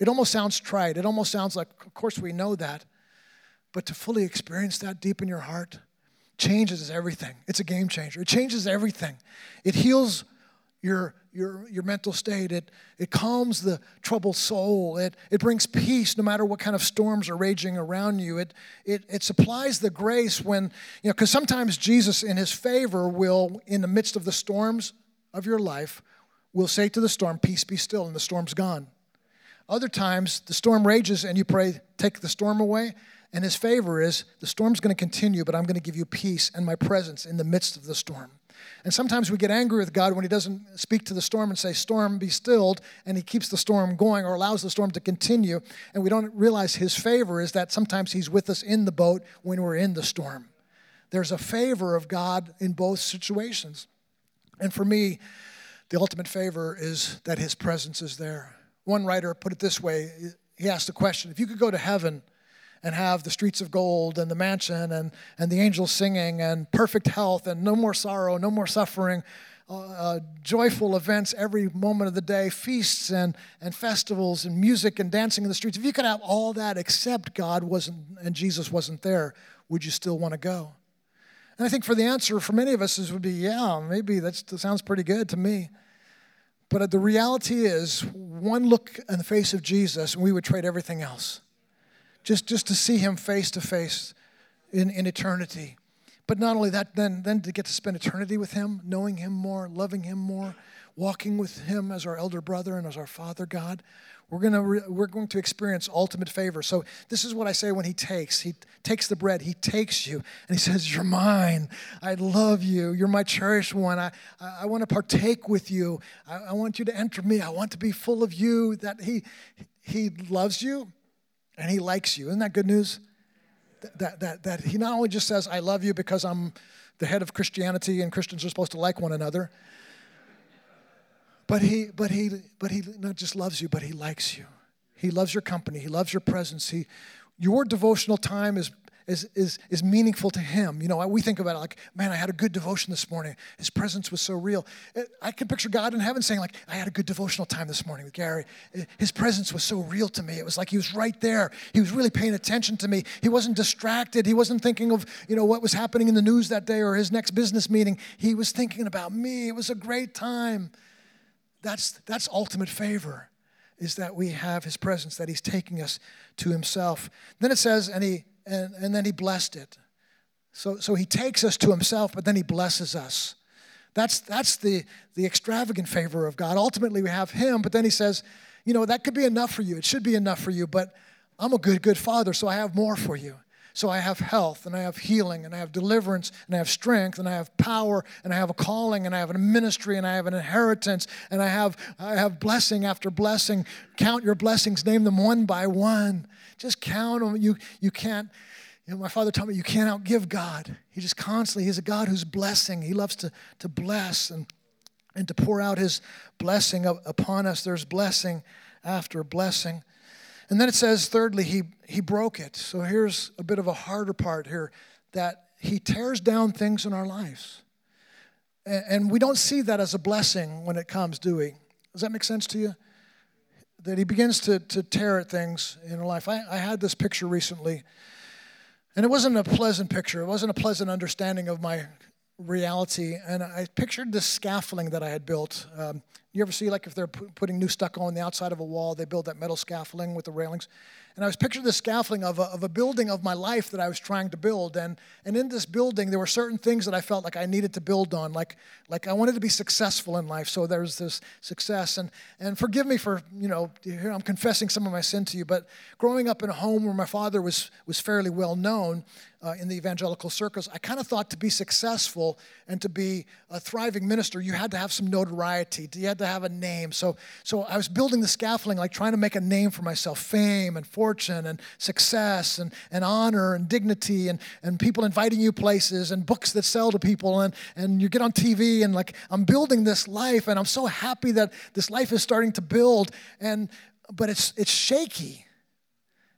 It 0.00 0.08
almost 0.08 0.32
sounds 0.32 0.58
trite. 0.58 0.96
It 0.96 1.06
almost 1.06 1.30
sounds 1.30 1.54
like, 1.54 1.68
of 1.86 1.94
course, 1.94 2.18
we 2.18 2.32
know 2.32 2.56
that. 2.56 2.84
But 3.72 3.86
to 3.86 3.94
fully 3.94 4.24
experience 4.24 4.78
that 4.78 5.00
deep 5.00 5.22
in 5.22 5.28
your 5.28 5.38
heart 5.38 5.78
changes 6.36 6.90
everything. 6.90 7.36
It's 7.46 7.60
a 7.60 7.64
game 7.64 7.86
changer. 7.86 8.22
It 8.22 8.26
changes 8.26 8.66
everything. 8.66 9.14
It 9.62 9.76
heals 9.76 10.24
your, 10.82 11.14
your, 11.32 11.68
your 11.70 11.84
mental 11.84 12.12
state. 12.12 12.50
It, 12.50 12.72
it 12.98 13.12
calms 13.12 13.62
the 13.62 13.78
troubled 14.02 14.34
soul. 14.34 14.98
It, 14.98 15.16
it 15.30 15.38
brings 15.38 15.64
peace 15.64 16.18
no 16.18 16.24
matter 16.24 16.44
what 16.44 16.58
kind 16.58 16.74
of 16.74 16.82
storms 16.82 17.30
are 17.30 17.36
raging 17.36 17.76
around 17.76 18.18
you. 18.18 18.38
It, 18.38 18.54
it, 18.84 19.04
it 19.08 19.22
supplies 19.22 19.78
the 19.78 19.90
grace 19.90 20.40
when, 20.40 20.64
you 21.04 21.10
know, 21.10 21.12
because 21.12 21.30
sometimes 21.30 21.76
Jesus, 21.76 22.24
in 22.24 22.38
his 22.38 22.50
favor, 22.50 23.08
will, 23.08 23.62
in 23.68 23.82
the 23.82 23.86
midst 23.86 24.16
of 24.16 24.24
the 24.24 24.32
storms 24.32 24.94
of 25.32 25.46
your 25.46 25.60
life, 25.60 26.02
will 26.54 26.68
say 26.68 26.88
to 26.88 27.00
the 27.00 27.08
storm, 27.08 27.38
Peace 27.38 27.64
be 27.64 27.76
still, 27.76 28.06
and 28.06 28.16
the 28.16 28.20
storm's 28.20 28.54
gone. 28.54 28.86
Other 29.68 29.88
times, 29.88 30.40
the 30.40 30.54
storm 30.54 30.86
rages 30.86 31.24
and 31.24 31.36
you 31.36 31.44
pray, 31.44 31.80
Take 31.98 32.20
the 32.20 32.28
storm 32.28 32.60
away. 32.60 32.94
And 33.32 33.42
his 33.42 33.56
favor 33.56 34.00
is, 34.00 34.24
The 34.40 34.46
storm's 34.46 34.80
going 34.80 34.94
to 34.94 34.98
continue, 34.98 35.44
but 35.44 35.54
I'm 35.54 35.64
going 35.64 35.74
to 35.74 35.82
give 35.82 35.96
you 35.96 36.06
peace 36.06 36.50
and 36.54 36.64
my 36.64 36.76
presence 36.76 37.26
in 37.26 37.36
the 37.36 37.44
midst 37.44 37.76
of 37.76 37.84
the 37.84 37.94
storm. 37.94 38.30
And 38.84 38.92
sometimes 38.94 39.30
we 39.30 39.36
get 39.36 39.50
angry 39.50 39.78
with 39.78 39.92
God 39.92 40.12
when 40.12 40.24
He 40.24 40.28
doesn't 40.28 40.78
speak 40.78 41.04
to 41.06 41.14
the 41.14 41.22
storm 41.22 41.50
and 41.50 41.58
say, 41.58 41.72
Storm, 41.72 42.18
be 42.18 42.28
stilled, 42.28 42.80
and 43.04 43.16
He 43.16 43.22
keeps 43.22 43.48
the 43.48 43.56
storm 43.56 43.96
going 43.96 44.24
or 44.24 44.34
allows 44.34 44.62
the 44.62 44.70
storm 44.70 44.90
to 44.92 45.00
continue. 45.00 45.60
And 45.92 46.02
we 46.02 46.10
don't 46.10 46.32
realize 46.34 46.76
His 46.76 46.96
favor 46.96 47.40
is 47.40 47.52
that 47.52 47.72
sometimes 47.72 48.12
He's 48.12 48.30
with 48.30 48.48
us 48.48 48.62
in 48.62 48.84
the 48.84 48.92
boat 48.92 49.22
when 49.42 49.62
we're 49.62 49.76
in 49.76 49.94
the 49.94 50.02
storm. 50.02 50.48
There's 51.10 51.32
a 51.32 51.38
favor 51.38 51.94
of 51.96 52.08
God 52.08 52.54
in 52.60 52.72
both 52.72 52.98
situations. 52.98 53.86
And 54.60 54.72
for 54.72 54.84
me, 54.84 55.18
the 55.94 56.00
ultimate 56.00 56.26
favor 56.26 56.76
is 56.76 57.20
that 57.22 57.38
his 57.38 57.54
presence 57.54 58.02
is 58.02 58.16
there. 58.16 58.56
One 58.82 59.06
writer 59.06 59.32
put 59.32 59.52
it 59.52 59.60
this 59.60 59.80
way 59.80 60.10
he 60.56 60.68
asked 60.68 60.88
the 60.88 60.92
question 60.92 61.30
if 61.30 61.38
you 61.38 61.46
could 61.46 61.60
go 61.60 61.70
to 61.70 61.78
heaven 61.78 62.20
and 62.82 62.96
have 62.96 63.22
the 63.22 63.30
streets 63.30 63.60
of 63.60 63.70
gold 63.70 64.18
and 64.18 64.28
the 64.28 64.34
mansion 64.34 64.90
and, 64.90 65.12
and 65.38 65.52
the 65.52 65.60
angels 65.60 65.92
singing 65.92 66.40
and 66.40 66.68
perfect 66.72 67.06
health 67.06 67.46
and 67.46 67.62
no 67.62 67.76
more 67.76 67.94
sorrow, 67.94 68.38
no 68.38 68.50
more 68.50 68.66
suffering, 68.66 69.22
uh, 69.70 69.78
uh, 69.78 70.20
joyful 70.42 70.96
events 70.96 71.32
every 71.38 71.68
moment 71.68 72.08
of 72.08 72.14
the 72.14 72.20
day, 72.20 72.50
feasts 72.50 73.10
and, 73.10 73.36
and 73.60 73.72
festivals 73.72 74.44
and 74.44 74.60
music 74.60 74.98
and 74.98 75.12
dancing 75.12 75.44
in 75.44 75.48
the 75.48 75.54
streets. 75.54 75.78
If 75.78 75.84
you 75.84 75.92
could 75.92 76.04
have 76.04 76.20
all 76.22 76.52
that 76.54 76.76
except 76.76 77.34
God 77.34 77.62
wasn't 77.62 78.18
and 78.20 78.34
Jesus 78.34 78.68
wasn't 78.72 79.02
there, 79.02 79.32
would 79.68 79.84
you 79.84 79.92
still 79.92 80.18
want 80.18 80.32
to 80.32 80.38
go? 80.38 80.72
And 81.56 81.64
I 81.64 81.68
think 81.68 81.84
for 81.84 81.94
the 81.94 82.02
answer 82.02 82.40
for 82.40 82.52
many 82.52 82.72
of 82.72 82.82
us 82.82 82.98
is 82.98 83.12
would 83.12 83.22
be, 83.22 83.30
yeah, 83.30 83.80
maybe 83.88 84.18
that 84.18 84.34
sounds 84.34 84.82
pretty 84.82 85.04
good 85.04 85.28
to 85.28 85.36
me. 85.36 85.70
But 86.68 86.90
the 86.90 86.98
reality 86.98 87.66
is, 87.66 88.04
one 88.04 88.68
look 88.68 88.98
in 89.08 89.18
the 89.18 89.24
face 89.24 89.54
of 89.54 89.62
Jesus, 89.62 90.14
and 90.14 90.22
we 90.22 90.32
would 90.32 90.44
trade 90.44 90.64
everything 90.64 91.02
else. 91.02 91.40
Just, 92.22 92.46
just 92.46 92.66
to 92.68 92.74
see 92.74 92.98
him 92.98 93.16
face 93.16 93.50
to 93.52 93.60
face 93.60 94.14
in, 94.72 94.90
in 94.90 95.06
eternity. 95.06 95.76
But 96.26 96.38
not 96.38 96.56
only 96.56 96.70
that, 96.70 96.96
then, 96.96 97.22
then 97.22 97.40
to 97.42 97.52
get 97.52 97.66
to 97.66 97.72
spend 97.72 97.96
eternity 97.96 98.38
with 98.38 98.52
him, 98.52 98.80
knowing 98.84 99.18
him 99.18 99.32
more, 99.32 99.68
loving 99.68 100.04
him 100.04 100.18
more, 100.18 100.54
walking 100.96 101.36
with 101.36 101.64
him 101.64 101.90
as 101.92 102.06
our 102.06 102.16
elder 102.16 102.40
brother 102.40 102.78
and 102.78 102.86
as 102.86 102.96
our 102.96 103.06
father 103.06 103.46
God. 103.46 103.82
We're, 104.30 104.40
gonna 104.40 104.62
re- 104.62 104.80
we're 104.88 105.06
going 105.06 105.28
to 105.28 105.38
experience 105.38 105.88
ultimate 105.92 106.30
favor. 106.30 106.62
So, 106.62 106.84
this 107.08 107.24
is 107.24 107.34
what 107.34 107.46
I 107.46 107.52
say 107.52 107.72
when 107.72 107.84
he 107.84 107.92
takes. 107.92 108.40
He 108.40 108.54
takes 108.82 109.06
the 109.06 109.16
bread, 109.16 109.42
he 109.42 109.52
takes 109.52 110.06
you, 110.06 110.16
and 110.48 110.56
he 110.56 110.58
says, 110.58 110.92
You're 110.92 111.04
mine. 111.04 111.68
I 112.02 112.14
love 112.14 112.62
you. 112.62 112.92
You're 112.92 113.06
my 113.06 113.22
cherished 113.22 113.74
one. 113.74 113.98
I, 113.98 114.10
I, 114.40 114.60
I 114.62 114.66
want 114.66 114.80
to 114.80 114.86
partake 114.86 115.48
with 115.48 115.70
you. 115.70 116.00
I, 116.26 116.36
I 116.36 116.52
want 116.52 116.78
you 116.78 116.86
to 116.86 116.96
enter 116.96 117.20
me. 117.22 117.42
I 117.42 117.50
want 117.50 117.70
to 117.72 117.78
be 117.78 117.92
full 117.92 118.22
of 118.22 118.32
you. 118.32 118.76
That 118.76 119.02
he, 119.02 119.22
he 119.82 120.10
loves 120.30 120.62
you 120.62 120.88
and 121.58 121.70
he 121.70 121.78
likes 121.78 122.16
you. 122.16 122.28
Isn't 122.28 122.40
that 122.40 122.54
good 122.54 122.66
news? 122.66 123.00
That, 123.96 124.20
that, 124.20 124.42
that, 124.44 124.60
he 124.62 124.78
not 124.78 124.94
only 124.94 125.08
just 125.08 125.26
says, 125.26 125.46
I 125.46 125.58
love 125.60 125.84
you 125.84 125.94
because 125.94 126.24
I'm 126.24 126.52
the 126.98 127.06
head 127.06 127.22
of 127.22 127.34
Christianity 127.34 128.00
and 128.00 128.10
Christians 128.10 128.44
are 128.44 128.48
supposed 128.48 128.72
to 128.72 128.78
like 128.78 129.00
one 129.00 129.12
another. 129.12 129.50
But 131.46 131.62
he, 131.62 131.88
but 131.94 132.10
he, 132.10 132.30
but 132.58 132.70
he 132.70 132.82
not 132.98 133.16
just 133.16 133.36
loves 133.36 133.60
you, 133.60 133.68
but 133.68 133.82
he 133.82 133.92
likes 133.92 134.38
you. 134.38 134.46
He 134.94 135.10
loves 135.10 135.34
your 135.34 135.42
company. 135.42 135.78
He 135.78 135.88
loves 135.88 136.12
your 136.12 136.20
presence. 136.20 136.70
He, 136.70 136.86
your 137.38 137.64
devotional 137.64 138.16
time 138.16 138.56
is, 138.56 138.70
is, 139.06 139.28
is, 139.34 139.58
is 139.68 139.84
meaningful 139.84 140.30
to 140.30 140.40
him. 140.40 140.80
You 140.80 140.88
know, 140.88 141.06
we 141.06 141.20
think 141.20 141.38
about 141.38 141.56
it 141.56 141.58
like, 141.58 141.76
man, 141.94 142.10
I 142.10 142.16
had 142.16 142.30
a 142.30 142.32
good 142.32 142.52
devotion 142.52 142.90
this 142.90 143.10
morning. 143.10 143.36
His 143.58 143.68
presence 143.68 144.10
was 144.10 144.20
so 144.20 144.34
real. 144.34 144.66
I 145.20 145.30
can 145.30 145.46
picture 145.46 145.68
God 145.68 145.92
in 145.92 146.00
heaven 146.00 146.22
saying, 146.22 146.40
like, 146.40 146.54
I 146.68 146.74
had 146.74 146.88
a 146.88 146.90
good 146.90 147.06
devotional 147.06 147.44
time 147.44 147.68
this 147.68 147.86
morning 147.86 148.04
with 148.04 148.14
Gary. 148.14 148.44
His 148.98 149.12
presence 149.12 149.52
was 149.52 149.62
so 149.62 149.80
real 149.80 150.08
to 150.10 150.22
me. 150.22 150.38
It 150.38 150.44
was 150.44 150.56
like 150.56 150.70
he 150.70 150.76
was 150.76 150.94
right 150.94 151.18
there. 151.20 151.50
He 151.72 151.80
was 151.80 151.90
really 151.90 152.10
paying 152.10 152.34
attention 152.34 152.76
to 152.78 152.88
me. 152.88 153.04
He 153.20 153.28
wasn't 153.28 153.56
distracted. 153.56 154.24
He 154.24 154.34
wasn't 154.34 154.62
thinking 154.62 154.90
of, 154.90 155.04
you 155.28 155.36
know, 155.36 155.44
what 155.44 155.60
was 155.60 155.74
happening 155.74 156.08
in 156.08 156.14
the 156.14 156.22
news 156.22 156.48
that 156.48 156.64
day 156.64 156.80
or 156.80 156.94
his 156.94 157.12
next 157.12 157.32
business 157.32 157.68
meeting. 157.68 157.98
He 158.16 158.34
was 158.34 158.52
thinking 158.52 158.86
about 158.86 159.12
me. 159.12 159.48
It 159.48 159.54
was 159.54 159.68
a 159.68 159.74
great 159.74 160.14
time. 160.14 160.70
That's, 161.62 161.92
that's 162.06 162.28
ultimate 162.32 162.68
favor 162.68 163.28
is 163.78 163.96
that 163.96 164.14
we 164.14 164.30
have 164.30 164.64
his 164.64 164.76
presence, 164.76 165.16
that 165.16 165.28
he's 165.28 165.40
taking 165.40 165.82
us 165.82 165.98
to 166.36 166.50
himself. 166.50 167.10
Then 167.40 167.50
it 167.50 167.58
says, 167.58 167.88
and 167.88 168.04
he 168.04 168.24
and, 168.46 168.74
and 168.74 168.94
then 168.94 169.04
he 169.04 169.12
blessed 169.12 169.56
it. 169.56 169.76
So, 170.52 170.76
so 170.76 170.94
he 170.94 171.04
takes 171.04 171.42
us 171.42 171.56
to 171.58 171.70
himself, 171.70 172.12
but 172.14 172.24
then 172.24 172.36
he 172.36 172.42
blesses 172.42 172.94
us. 172.94 173.34
That's, 173.94 174.20
that's 174.20 174.56
the, 174.56 174.84
the 175.14 175.26
extravagant 175.26 175.88
favor 175.88 176.26
of 176.26 176.36
God. 176.36 176.56
Ultimately, 176.56 177.02
we 177.02 177.08
have 177.08 177.30
him, 177.30 177.62
but 177.62 177.72
then 177.72 177.84
he 177.84 177.90
says, 177.90 178.22
you 178.64 178.74
know, 178.74 178.84
that 178.86 179.04
could 179.04 179.14
be 179.14 179.24
enough 179.24 179.52
for 179.52 179.62
you. 179.62 179.76
It 179.76 179.84
should 179.84 180.02
be 180.02 180.14
enough 180.14 180.40
for 180.40 180.50
you, 180.50 180.66
but 180.66 180.94
I'm 181.38 181.52
a 181.52 181.58
good, 181.58 181.82
good 181.82 181.98
father, 181.98 182.32
so 182.32 182.48
I 182.48 182.54
have 182.54 182.74
more 182.74 182.96
for 182.96 183.16
you. 183.16 183.36
So 183.76 183.90
I 183.90 183.98
have 183.98 184.20
health, 184.20 184.66
and 184.66 184.76
I 184.76 184.82
have 184.82 184.96
healing, 184.96 185.44
and 185.44 185.52
I 185.52 185.58
have 185.58 185.72
deliverance, 185.72 186.30
and 186.46 186.54
I 186.54 186.58
have 186.58 186.68
strength, 186.70 187.18
and 187.18 187.28
I 187.28 187.32
have 187.32 187.54
power, 187.56 188.04
and 188.22 188.32
I 188.32 188.36
have 188.36 188.48
a 188.48 188.54
calling, 188.54 189.04
and 189.04 189.16
I 189.16 189.18
have 189.18 189.30
a 189.30 189.38
ministry, 189.38 189.98
and 189.98 190.06
I 190.06 190.14
have 190.14 190.28
an 190.28 190.34
inheritance, 190.34 191.08
and 191.28 191.42
I 191.42 191.48
have, 191.48 191.76
I 191.98 192.14
have 192.14 192.38
blessing 192.38 192.84
after 192.84 193.10
blessing. 193.10 193.66
Count 193.96 194.22
your 194.22 194.36
blessings, 194.36 194.86
name 194.86 195.02
them 195.02 195.18
one 195.18 195.44
by 195.44 195.66
one. 195.66 196.28
Just 196.56 196.80
count 196.80 197.20
them. 197.20 197.36
You, 197.36 197.56
you 197.80 197.90
can't, 197.90 198.28
you 198.86 198.94
know, 198.94 199.00
my 199.00 199.08
father 199.08 199.32
taught 199.32 199.48
me 199.48 199.54
you 199.54 199.64
can't 199.64 199.90
outgive 199.90 200.28
God. 200.28 200.76
He 200.90 201.00
just 201.00 201.16
constantly, 201.16 201.64
he's 201.64 201.78
a 201.78 201.82
God 201.82 202.06
who's 202.06 202.22
blessing. 202.22 202.80
He 202.80 202.94
loves 202.94 203.16
to, 203.16 203.32
to 203.58 203.68
bless 203.68 204.30
and, 204.30 204.46
and 205.16 205.26
to 205.26 205.34
pour 205.34 205.60
out 205.60 205.78
his 205.78 206.00
blessing 206.38 206.86
upon 206.86 207.44
us. 207.44 207.64
There's 207.64 207.84
blessing 207.84 208.44
after 208.84 209.24
blessing. 209.24 209.82
And 210.50 210.60
then 210.60 210.68
it 210.68 210.74
says, 210.74 211.08
thirdly, 211.08 211.44
he, 211.44 211.62
he 211.88 212.00
broke 212.00 212.38
it. 212.38 212.56
So 212.56 212.80
here's 212.80 213.32
a 213.38 213.42
bit 213.42 213.58
of 213.58 213.66
a 213.66 213.72
harder 213.72 214.12
part 214.12 214.46
here 214.46 214.72
that 215.12 215.44
he 215.58 215.78
tears 215.78 216.20
down 216.20 216.52
things 216.52 216.84
in 216.84 216.92
our 216.92 217.06
lives. 217.06 217.62
And, 218.66 219.10
we 219.10 219.18
don't 219.18 219.36
see 219.36 219.60
that 219.62 219.78
as 219.78 219.92
a 219.92 219.98
blessing 219.98 220.64
when 220.64 220.76
it 220.76 220.88
comes, 220.88 221.18
do 221.18 221.36
we? 221.36 221.54
Does 221.92 222.00
that 222.00 222.10
make 222.10 222.24
sense 222.24 222.46
to 222.48 222.58
you? 222.58 222.74
that 223.84 223.98
he 223.98 224.04
begins 224.04 224.40
to, 224.40 224.58
to 224.58 224.82
tear 224.82 225.20
at 225.20 225.30
things 225.30 225.76
in 225.86 225.98
our 225.98 226.06
life. 226.06 226.26
I, 226.26 226.40
I 226.50 226.56
had 226.56 226.80
this 226.80 226.94
picture 226.94 227.26
recently, 227.26 227.82
and 228.96 229.04
it 229.04 229.08
wasn't 229.08 229.36
a 229.36 229.44
pleasant 229.44 229.90
picture. 229.90 230.22
It 230.22 230.26
wasn't 230.26 230.50
a 230.50 230.60
pleasant 230.60 230.90
understanding 230.90 231.48
of 231.48 231.60
my 231.60 231.86
reality. 232.38 233.16
And 233.26 233.42
I 233.42 233.66
pictured 233.74 234.12
this 234.12 234.26
scaffolding 234.26 234.90
that 234.90 235.02
I 235.02 235.10
had 235.10 235.24
built. 235.24 235.66
Um, 235.76 236.02
you 236.32 236.42
ever 236.42 236.50
see, 236.50 236.68
like, 236.68 236.88
if 236.88 236.96
they're 236.96 237.06
putting 237.06 237.60
new 237.60 237.68
stucco 237.68 238.02
on 238.02 238.14
the 238.14 238.20
outside 238.20 238.50
of 238.50 238.58
a 238.58 238.64
wall, 238.64 238.96
they 238.96 239.04
build 239.04 239.26
that 239.26 239.38
metal 239.38 239.54
scaffolding 239.54 240.16
with 240.16 240.24
the 240.24 240.32
railings? 240.32 240.66
And 241.14 241.22
I 241.22 241.28
was 241.28 241.36
picturing 241.36 241.64
the 241.64 241.72
scaffolding 241.72 242.24
of 242.24 242.40
a, 242.40 242.42
of 242.44 242.64
a 242.64 242.68
building 242.68 243.08
of 243.08 243.22
my 243.22 243.34
life 243.34 243.70
that 243.70 243.78
I 243.78 243.86
was 243.86 244.00
trying 244.00 244.30
to 244.30 244.36
build. 244.36 244.76
And, 244.76 244.98
and 245.24 245.36
in 245.36 245.48
this 245.48 245.64
building, 245.64 246.10
there 246.10 246.18
were 246.18 246.26
certain 246.26 246.58
things 246.58 246.86
that 246.86 246.94
I 246.94 247.00
felt 247.00 247.22
like 247.22 247.36
I 247.36 247.46
needed 247.46 247.72
to 247.74 247.80
build 247.80 248.14
on. 248.14 248.32
Like, 248.32 248.56
like 248.88 249.06
I 249.06 249.12
wanted 249.12 249.36
to 249.36 249.40
be 249.40 249.48
successful 249.48 250.18
in 250.18 250.26
life. 250.26 250.48
So 250.48 250.66
there's 250.66 250.98
this 250.98 251.20
success. 251.40 251.98
And, 251.98 252.10
and 252.40 252.58
forgive 252.58 252.84
me 252.84 252.96
for, 252.96 253.22
you 253.32 253.46
know, 253.46 253.70
I'm 253.86 254.22
confessing 254.22 254.68
some 254.68 254.86
of 254.86 254.92
my 254.92 255.02
sin 255.02 255.24
to 255.26 255.36
you. 255.36 255.44
But 255.44 255.68
growing 255.98 256.28
up 256.28 256.42
in 256.42 256.50
a 256.50 256.54
home 256.54 256.84
where 256.84 256.94
my 256.94 257.06
father 257.06 257.40
was, 257.40 257.70
was 257.86 258.00
fairly 258.00 258.30
well 258.30 258.56
known, 258.56 259.04
uh, 259.44 259.52
in 259.60 259.68
the 259.68 259.76
evangelical 259.76 260.30
circles, 260.30 260.68
I 260.72 260.78
kind 260.78 260.98
of 260.98 261.06
thought 261.06 261.28
to 261.30 261.36
be 261.36 261.50
successful 261.50 262.38
and 262.66 262.80
to 262.80 262.88
be 262.88 263.26
a 263.50 263.60
thriving 263.60 264.08
minister, 264.08 264.40
you 264.40 264.52
had 264.52 264.70
to 264.70 264.78
have 264.78 264.90
some 264.90 265.08
notoriety. 265.08 265.88
You 265.94 266.06
had 266.06 266.18
to 266.18 266.26
have 266.26 266.44
a 266.44 266.48
name. 266.48 266.92
So, 266.92 267.16
so 267.42 267.62
I 267.62 267.76
was 267.76 267.86
building 267.86 268.20
the 268.20 268.28
scaffolding, 268.28 268.78
like 268.78 268.92
trying 268.92 269.12
to 269.12 269.18
make 269.18 269.36
a 269.36 269.40
name 269.40 269.70
for 269.70 269.82
myself, 269.82 270.18
fame 270.18 270.76
and 270.76 270.86
fortune 270.86 271.46
and 271.46 271.60
success 271.76 272.58
and, 272.58 272.72
and 272.90 273.04
honor 273.04 273.54
and 273.54 273.68
dignity 273.68 274.28
and, 274.28 274.40
and 274.62 274.80
people 274.80 275.04
inviting 275.04 275.40
you 275.40 275.52
places 275.52 276.10
and 276.10 276.24
books 276.24 276.52
that 276.52 276.64
sell 276.64 276.90
to 276.90 276.98
people 276.98 277.40
and, 277.40 277.54
and 277.76 278.00
you 278.00 278.08
get 278.08 278.22
on 278.22 278.32
TV 278.32 278.82
and 278.82 278.94
like 278.94 279.14
I'm 279.30 279.44
building 279.44 279.84
this 279.84 280.08
life 280.08 280.48
and 280.48 280.58
I'm 280.58 280.64
so 280.64 280.86
happy 280.86 281.32
that 281.32 281.52
this 281.74 281.90
life 281.90 282.12
is 282.12 282.22
starting 282.22 282.52
to 282.52 282.62
build 282.62 283.10
and 283.40 283.68
but 284.12 284.28
it's 284.28 284.52
it's 284.56 284.70
shaky 284.70 285.44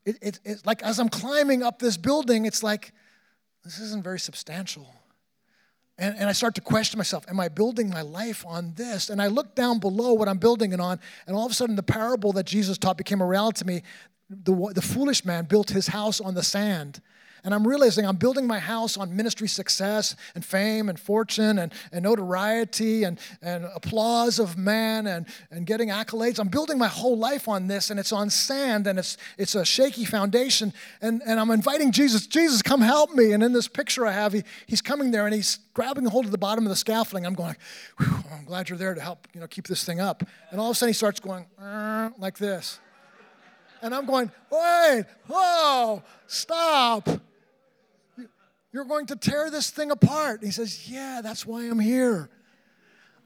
it, 0.07 0.17
it, 0.23 0.41
it's 0.45 0.65
like 0.65 0.83
as 0.83 0.99
I'm 0.99 1.09
climbing 1.09 1.63
up 1.63 1.79
this 1.79 1.97
building, 1.97 2.47
it's 2.47 2.63
like, 2.63 2.93
this 3.65 3.81
isn't 3.81 4.05
very 4.05 4.21
substantial. 4.21 4.87
And, 5.99 6.15
and 6.17 6.29
I 6.29 6.33
start 6.33 6.55
to 6.55 6.61
question 6.61 6.99
myself, 6.99 7.25
am 7.29 7.41
I 7.41 7.49
building 7.49 7.91
my 7.91 8.03
life 8.03 8.45
on 8.47 8.75
this? 8.75 9.11
And 9.11 9.21
I 9.21 9.27
look 9.27 9.55
down 9.55 9.81
below 9.81 10.13
what 10.13 10.29
I'm 10.29 10.39
building 10.39 10.73
it 10.73 10.81
on, 10.81 11.01
and 11.27 11.37
all 11.37 11.45
of 11.45 11.51
a 11.51 11.55
sudden 11.55 11.75
the 11.75 11.83
parable 11.83 12.33
that 12.35 12.47
Jesus 12.47 12.79
taught 12.79 12.97
became 12.97 13.21
a 13.21 13.27
reality 13.27 13.59
to 13.61 13.67
me. 13.67 13.83
The, 14.31 14.73
the 14.75 14.83
foolish 14.83 15.25
man 15.25 15.47
built 15.47 15.71
his 15.71 15.89
house 15.89 16.21
on 16.21 16.35
the 16.35 16.43
sand. 16.43 17.01
And 17.47 17.55
I'm 17.55 17.65
realizing 17.65 18.05
I'm 18.05 18.17
building 18.17 18.45
my 18.49 18.59
house 18.59 18.97
on 18.97 19.15
ministry 19.15 19.47
success 19.47 20.17
and 20.35 20.45
fame 20.45 20.89
and 20.89 20.99
fortune 20.99 21.61
and, 21.61 21.73
and 21.93 22.03
notoriety 22.03 23.05
and, 23.05 23.21
and 23.41 23.67
applause 23.73 24.41
of 24.41 24.59
man 24.59 25.07
and, 25.07 25.27
and 25.53 25.65
getting 25.65 25.91
accolades. 25.91 26.41
I'm 26.41 26.49
building 26.49 26.77
my 26.77 26.89
whole 26.89 27.17
life 27.17 27.47
on 27.47 27.69
this, 27.69 27.91
and 27.91 28.01
it's 28.01 28.11
on 28.11 28.31
sand 28.31 28.89
and 28.89 28.99
it's, 28.99 29.17
it's 29.39 29.55
a 29.55 29.65
shaky 29.65 30.05
foundation. 30.05 30.73
And, 31.01 31.23
and 31.25 31.39
I'm 31.39 31.53
inviting 31.53 31.93
Jesus, 31.93 32.27
Jesus, 32.27 32.63
come 32.63 32.81
help 32.81 33.15
me. 33.15 33.31
And 33.31 33.45
in 33.45 33.53
this 33.53 33.69
picture 33.69 34.05
I 34.05 34.11
have, 34.11 34.33
he, 34.33 34.43
he's 34.67 34.83
coming 34.83 35.13
there 35.13 35.25
and 35.25 35.33
he's 35.33 35.61
grabbing 35.73 36.05
a 36.05 36.11
hold 36.11 36.25
of 36.25 36.33
the 36.33 36.39
bottom 36.39 36.67
of 36.67 36.71
the 36.71 36.77
scaffolding. 36.77 37.25
I'm 37.25 37.35
going, 37.35 37.55
I'm 38.01 38.45
glad 38.45 38.69
you're 38.69 38.77
there 38.77 38.95
to 38.95 39.01
help 39.01 39.29
you 39.33 39.41
know, 39.41 39.47
keep 39.47 39.69
this 39.69 39.85
thing 39.85 40.01
up. 40.01 40.25
And 40.51 40.61
all 40.61 40.71
of 40.71 40.73
a 40.73 40.75
sudden 40.75 40.91
he 40.91 40.95
starts 40.95 41.21
going 41.21 41.47
uh, 41.61 42.11
like 42.19 42.39
this. 42.39 42.81
And 43.83 43.95
I'm 43.95 44.05
going, 44.05 44.33
wait, 44.51 45.05
whoa, 45.29 46.03
stop. 46.27 47.09
You're 48.77 48.85
going 48.85 49.07
to 49.07 49.17
tear 49.17 49.51
this 49.51 49.71
thing 49.71 49.91
apart. 49.91 50.45
he 50.45 50.51
says, 50.51 50.87
Yeah, 50.87 51.23
that's 51.23 51.47
why 51.47 51.63
I'm 51.63 51.79
here. 51.79 52.29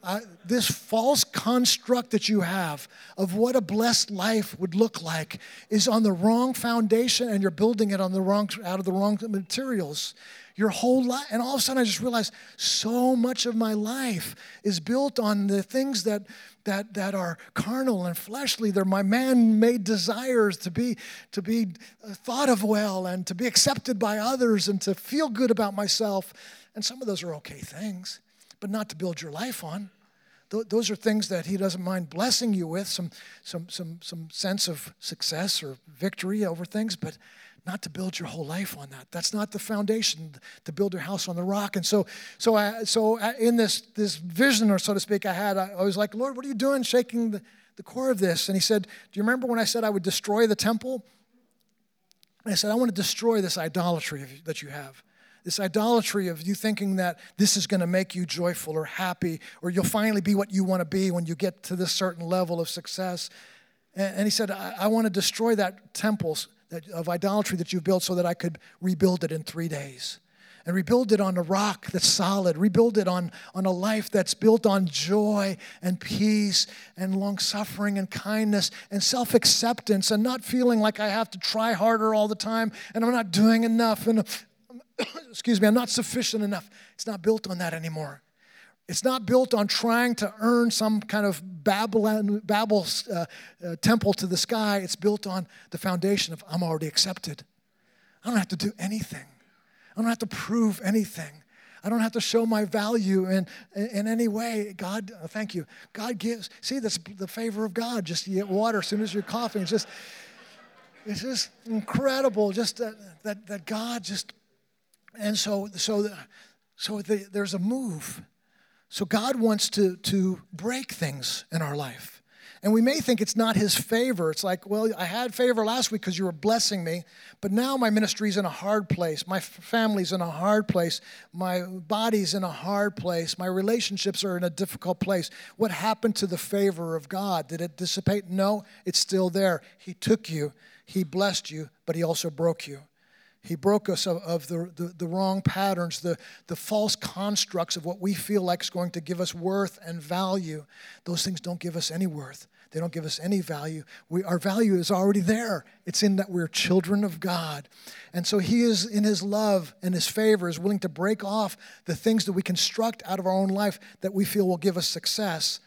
Uh, 0.00 0.20
this 0.44 0.70
false 0.70 1.24
construct 1.24 2.12
that 2.12 2.28
you 2.28 2.42
have 2.42 2.86
of 3.18 3.34
what 3.34 3.56
a 3.56 3.60
blessed 3.60 4.12
life 4.12 4.56
would 4.60 4.76
look 4.76 5.02
like 5.02 5.40
is 5.68 5.88
on 5.88 6.04
the 6.04 6.12
wrong 6.12 6.54
foundation 6.54 7.28
and 7.28 7.42
you're 7.42 7.50
building 7.50 7.90
it 7.90 8.00
on 8.00 8.12
the 8.12 8.20
wrong 8.20 8.48
out 8.64 8.78
of 8.78 8.84
the 8.84 8.92
wrong 8.92 9.18
materials 9.28 10.14
your 10.60 10.68
whole 10.68 11.02
life 11.02 11.26
and 11.30 11.40
all 11.40 11.54
of 11.54 11.60
a 11.60 11.62
sudden 11.62 11.80
i 11.80 11.84
just 11.84 12.00
realized 12.00 12.32
so 12.56 13.16
much 13.16 13.46
of 13.46 13.56
my 13.56 13.72
life 13.72 14.36
is 14.62 14.78
built 14.78 15.18
on 15.18 15.46
the 15.46 15.62
things 15.62 16.04
that 16.04 16.22
that, 16.64 16.94
that 16.94 17.14
are 17.14 17.38
carnal 17.54 18.06
and 18.06 18.16
fleshly. 18.16 18.70
They're 18.70 18.84
my 18.84 19.02
man-made 19.02 19.84
desires 19.84 20.56
to 20.58 20.70
be, 20.70 20.96
to 21.32 21.42
be 21.42 21.68
uh, 22.04 22.14
thought 22.14 22.48
of 22.48 22.62
well 22.62 23.06
and 23.06 23.26
to 23.26 23.34
be 23.34 23.46
accepted 23.46 23.98
by 23.98 24.18
others 24.18 24.68
and 24.68 24.80
to 24.82 24.94
feel 24.94 25.28
good 25.28 25.50
about 25.50 25.74
myself. 25.74 26.32
And 26.74 26.84
some 26.84 27.00
of 27.00 27.06
those 27.06 27.22
are 27.22 27.34
okay 27.36 27.58
things, 27.60 28.20
but 28.60 28.70
not 28.70 28.88
to 28.90 28.96
build 28.96 29.22
your 29.22 29.32
life 29.32 29.64
on. 29.64 29.90
those 30.50 30.90
are 30.90 30.96
things 30.96 31.28
that 31.28 31.46
he 31.46 31.56
doesn't 31.56 31.82
mind 31.82 32.10
blessing 32.10 32.52
you 32.52 32.66
with, 32.66 32.88
some, 32.88 33.10
some, 33.42 33.68
some, 33.68 34.00
some 34.02 34.28
sense 34.32 34.68
of 34.68 34.92
success 34.98 35.62
or 35.62 35.76
victory 35.86 36.44
over 36.44 36.64
things, 36.64 36.96
but 36.96 37.16
not 37.66 37.82
to 37.82 37.90
build 37.90 38.18
your 38.18 38.28
whole 38.28 38.46
life 38.46 38.76
on 38.78 38.90
that. 38.90 39.08
That's 39.10 39.34
not 39.34 39.52
the 39.52 39.58
foundation 39.58 40.34
to 40.64 40.72
build 40.72 40.92
your 40.92 41.02
house 41.02 41.28
on 41.28 41.36
the 41.36 41.42
rock. 41.42 41.76
And 41.76 41.84
so, 41.84 42.06
so, 42.38 42.54
I, 42.54 42.84
so 42.84 43.18
in 43.38 43.56
this 43.56 43.82
this 43.94 44.16
vision, 44.16 44.70
or 44.70 44.78
so 44.78 44.94
to 44.94 45.00
speak, 45.00 45.26
I 45.26 45.32
had, 45.32 45.56
I, 45.56 45.82
was 45.82 45.96
like, 45.96 46.14
Lord, 46.14 46.36
what 46.36 46.44
are 46.44 46.48
you 46.48 46.54
doing, 46.54 46.82
shaking 46.82 47.30
the, 47.30 47.42
the 47.76 47.82
core 47.82 48.10
of 48.10 48.18
this? 48.18 48.48
And 48.48 48.56
He 48.56 48.60
said, 48.60 48.82
Do 48.84 49.18
you 49.18 49.22
remember 49.22 49.46
when 49.46 49.58
I 49.58 49.64
said 49.64 49.84
I 49.84 49.90
would 49.90 50.02
destroy 50.02 50.46
the 50.46 50.56
temple? 50.56 51.04
And 52.44 52.52
I 52.52 52.56
said, 52.56 52.70
I 52.70 52.74
want 52.74 52.88
to 52.88 52.94
destroy 52.94 53.40
this 53.40 53.58
idolatry 53.58 54.24
that 54.44 54.62
you 54.62 54.68
have. 54.68 55.02
This 55.44 55.60
idolatry 55.60 56.28
of 56.28 56.42
you 56.42 56.54
thinking 56.54 56.96
that 56.96 57.18
this 57.36 57.56
is 57.56 57.66
going 57.66 57.80
to 57.80 57.86
make 57.86 58.14
you 58.14 58.26
joyful 58.26 58.74
or 58.74 58.84
happy, 58.84 59.40
or 59.62 59.70
you'll 59.70 59.84
finally 59.84 60.20
be 60.20 60.34
what 60.34 60.52
you 60.52 60.64
want 60.64 60.80
to 60.80 60.84
be 60.84 61.10
when 61.10 61.26
you 61.26 61.34
get 61.34 61.62
to 61.64 61.76
this 61.76 61.92
certain 61.92 62.26
level 62.26 62.60
of 62.60 62.68
success. 62.68 63.30
And, 63.94 64.24
he 64.24 64.30
said, 64.30 64.50
I, 64.50 64.74
I 64.80 64.86
want 64.86 65.06
to 65.06 65.10
destroy 65.10 65.54
that 65.56 65.94
temple 65.94 66.36
that, 66.70 66.88
of 66.90 67.08
idolatry 67.08 67.56
that 67.58 67.72
you've 67.72 67.84
built 67.84 68.02
so 68.02 68.14
that 68.14 68.26
I 68.26 68.34
could 68.34 68.58
rebuild 68.80 69.22
it 69.24 69.32
in 69.32 69.42
three 69.42 69.68
days. 69.68 70.18
And 70.66 70.76
rebuild 70.76 71.10
it 71.10 71.22
on 71.22 71.38
a 71.38 71.42
rock 71.42 71.86
that's 71.86 72.06
solid, 72.06 72.58
rebuild 72.58 72.98
it 72.98 73.08
on, 73.08 73.32
on 73.54 73.64
a 73.64 73.70
life 73.70 74.10
that's 74.10 74.34
built 74.34 74.66
on 74.66 74.86
joy 74.86 75.56
and 75.80 75.98
peace 75.98 76.66
and 76.98 77.16
long 77.16 77.38
suffering 77.38 77.96
and 77.96 78.10
kindness 78.10 78.70
and 78.90 79.02
self 79.02 79.32
acceptance 79.32 80.10
and 80.10 80.22
not 80.22 80.44
feeling 80.44 80.78
like 80.78 81.00
I 81.00 81.08
have 81.08 81.30
to 81.30 81.38
try 81.38 81.72
harder 81.72 82.14
all 82.14 82.28
the 82.28 82.34
time 82.34 82.72
and 82.94 83.04
I'm 83.04 83.10
not 83.10 83.30
doing 83.30 83.64
enough 83.64 84.06
and 84.06 84.22
excuse 85.30 85.62
me, 85.62 85.66
I'm 85.66 85.74
not 85.74 85.88
sufficient 85.88 86.44
enough. 86.44 86.68
It's 86.92 87.06
not 87.06 87.22
built 87.22 87.48
on 87.48 87.56
that 87.58 87.72
anymore. 87.72 88.22
It's 88.90 89.04
not 89.04 89.24
built 89.24 89.54
on 89.54 89.68
trying 89.68 90.16
to 90.16 90.34
earn 90.40 90.72
some 90.72 91.00
kind 91.00 91.24
of 91.24 91.40
Babylon, 91.62 92.40
Babel 92.44 92.84
uh, 93.08 93.24
uh, 93.64 93.76
temple 93.80 94.12
to 94.14 94.26
the 94.26 94.36
sky. 94.36 94.78
It's 94.78 94.96
built 94.96 95.28
on 95.28 95.46
the 95.70 95.78
foundation 95.78 96.32
of 96.32 96.42
I'm 96.50 96.64
already 96.64 96.88
accepted. 96.88 97.44
I 98.24 98.30
don't 98.30 98.38
have 98.38 98.48
to 98.48 98.56
do 98.56 98.72
anything. 98.80 99.24
I 99.96 100.00
don't 100.00 100.08
have 100.08 100.18
to 100.18 100.26
prove 100.26 100.80
anything. 100.84 101.30
I 101.84 101.88
don't 101.88 102.00
have 102.00 102.10
to 102.12 102.20
show 102.20 102.44
my 102.44 102.64
value 102.64 103.30
in, 103.30 103.46
in, 103.76 104.08
any 104.08 104.26
way. 104.26 104.74
God, 104.76 105.12
uh, 105.22 105.28
thank 105.28 105.54
you. 105.54 105.66
God 105.92 106.18
gives. 106.18 106.50
See, 106.60 106.80
that's 106.80 106.98
the 106.98 107.28
favor 107.28 107.64
of 107.64 107.72
God. 107.72 108.04
Just 108.04 108.26
you 108.26 108.34
get 108.34 108.48
water 108.48 108.78
as 108.78 108.88
soon 108.88 109.02
as 109.02 109.14
you're 109.14 109.22
coughing. 109.22 109.62
It's 109.62 109.70
just, 109.70 109.86
it's 111.06 111.20
just 111.20 111.50
incredible. 111.64 112.50
Just 112.50 112.78
that, 112.78 113.22
that, 113.22 113.46
that 113.46 113.66
God 113.66 114.02
just, 114.02 114.32
and 115.16 115.38
so, 115.38 115.68
so, 115.76 116.08
so 116.74 117.02
the, 117.02 117.28
there's 117.30 117.54
a 117.54 117.60
move. 117.60 118.20
So 118.90 119.04
God 119.04 119.36
wants 119.36 119.70
to, 119.70 119.96
to 119.96 120.42
break 120.52 120.92
things 120.92 121.44
in 121.52 121.62
our 121.62 121.76
life. 121.76 122.20
And 122.62 122.74
we 122.74 122.82
may 122.82 122.98
think 122.98 123.22
it's 123.22 123.36
not 123.36 123.56
his 123.56 123.74
favor. 123.74 124.30
It's 124.30 124.44
like, 124.44 124.68
well, 124.68 124.90
I 124.98 125.04
had 125.04 125.32
favor 125.32 125.64
last 125.64 125.90
week 125.90 126.02
because 126.02 126.18
you 126.18 126.26
were 126.26 126.32
blessing 126.32 126.84
me, 126.84 127.04
but 127.40 127.52
now 127.52 127.78
my 127.78 127.88
ministry's 127.88 128.36
in 128.36 128.44
a 128.44 128.50
hard 128.50 128.88
place. 128.88 129.26
My 129.26 129.40
family's 129.40 130.12
in 130.12 130.20
a 130.20 130.30
hard 130.30 130.68
place. 130.68 131.00
My 131.32 131.62
body's 131.62 132.34
in 132.34 132.44
a 132.44 132.50
hard 132.50 132.96
place. 132.96 133.38
My 133.38 133.46
relationships 133.46 134.24
are 134.24 134.36
in 134.36 134.44
a 134.44 134.50
difficult 134.50 135.00
place. 135.00 135.30
What 135.56 135.70
happened 135.70 136.16
to 136.16 136.26
the 136.26 136.36
favor 136.36 136.96
of 136.96 137.08
God? 137.08 137.48
Did 137.48 137.62
it 137.62 137.78
dissipate? 137.78 138.28
No, 138.28 138.64
it's 138.84 138.98
still 138.98 139.30
there. 139.30 139.62
He 139.78 139.94
took 139.94 140.28
you, 140.28 140.52
He 140.84 141.02
blessed 141.02 141.50
you, 141.50 141.70
but 141.86 141.96
He 141.96 142.02
also 142.02 142.28
broke 142.28 142.66
you. 142.66 142.80
He 143.42 143.54
broke 143.54 143.88
us 143.88 144.06
of, 144.06 144.18
of 144.18 144.48
the, 144.48 144.70
the, 144.76 144.92
the, 144.98 145.06
wrong 145.06 145.40
patterns, 145.40 146.00
the, 146.00 146.16
the 146.46 146.56
false 146.56 146.94
constructs 146.94 147.74
of 147.74 147.86
what 147.86 148.00
we 148.00 148.12
feel 148.12 148.42
like 148.42 148.62
is 148.62 148.68
going 148.70 148.90
to 148.90 149.00
give 149.00 149.20
us 149.20 149.34
worth 149.34 149.78
and 149.84 150.00
value. 150.00 150.66
Those 151.04 151.24
things 151.24 151.40
don't 151.40 151.58
give 151.58 151.74
us 151.74 151.90
any 151.90 152.06
worth. 152.06 152.46
They 152.70 152.78
don't 152.78 152.92
give 152.92 153.04
us 153.04 153.18
any 153.18 153.40
value. 153.40 153.82
We, 154.08 154.22
our 154.22 154.38
value 154.38 154.74
is 154.74 154.90
already 154.90 155.20
there. 155.20 155.64
It's 155.86 156.02
in 156.02 156.16
that 156.16 156.30
we're 156.30 156.46
children 156.46 157.02
of 157.02 157.18
God. 157.18 157.68
And 158.12 158.26
so 158.26 158.38
He 158.38 158.62
is, 158.62 158.86
in 158.86 159.04
His 159.04 159.22
love 159.22 159.74
and 159.82 159.94
His 159.94 160.06
favor, 160.06 160.48
is 160.48 160.60
willing 160.60 160.78
to 160.80 160.88
break 160.88 161.24
off 161.24 161.56
the 161.86 161.96
things 161.96 162.26
that 162.26 162.32
we 162.32 162.42
construct 162.42 163.02
out 163.06 163.18
of 163.18 163.26
our 163.26 163.32
own 163.32 163.48
life 163.48 163.80
that 164.02 164.14
we 164.14 164.24
feel 164.24 164.46
will 164.46 164.56
give 164.56 164.76
us 164.76 164.86
success. 164.86 165.60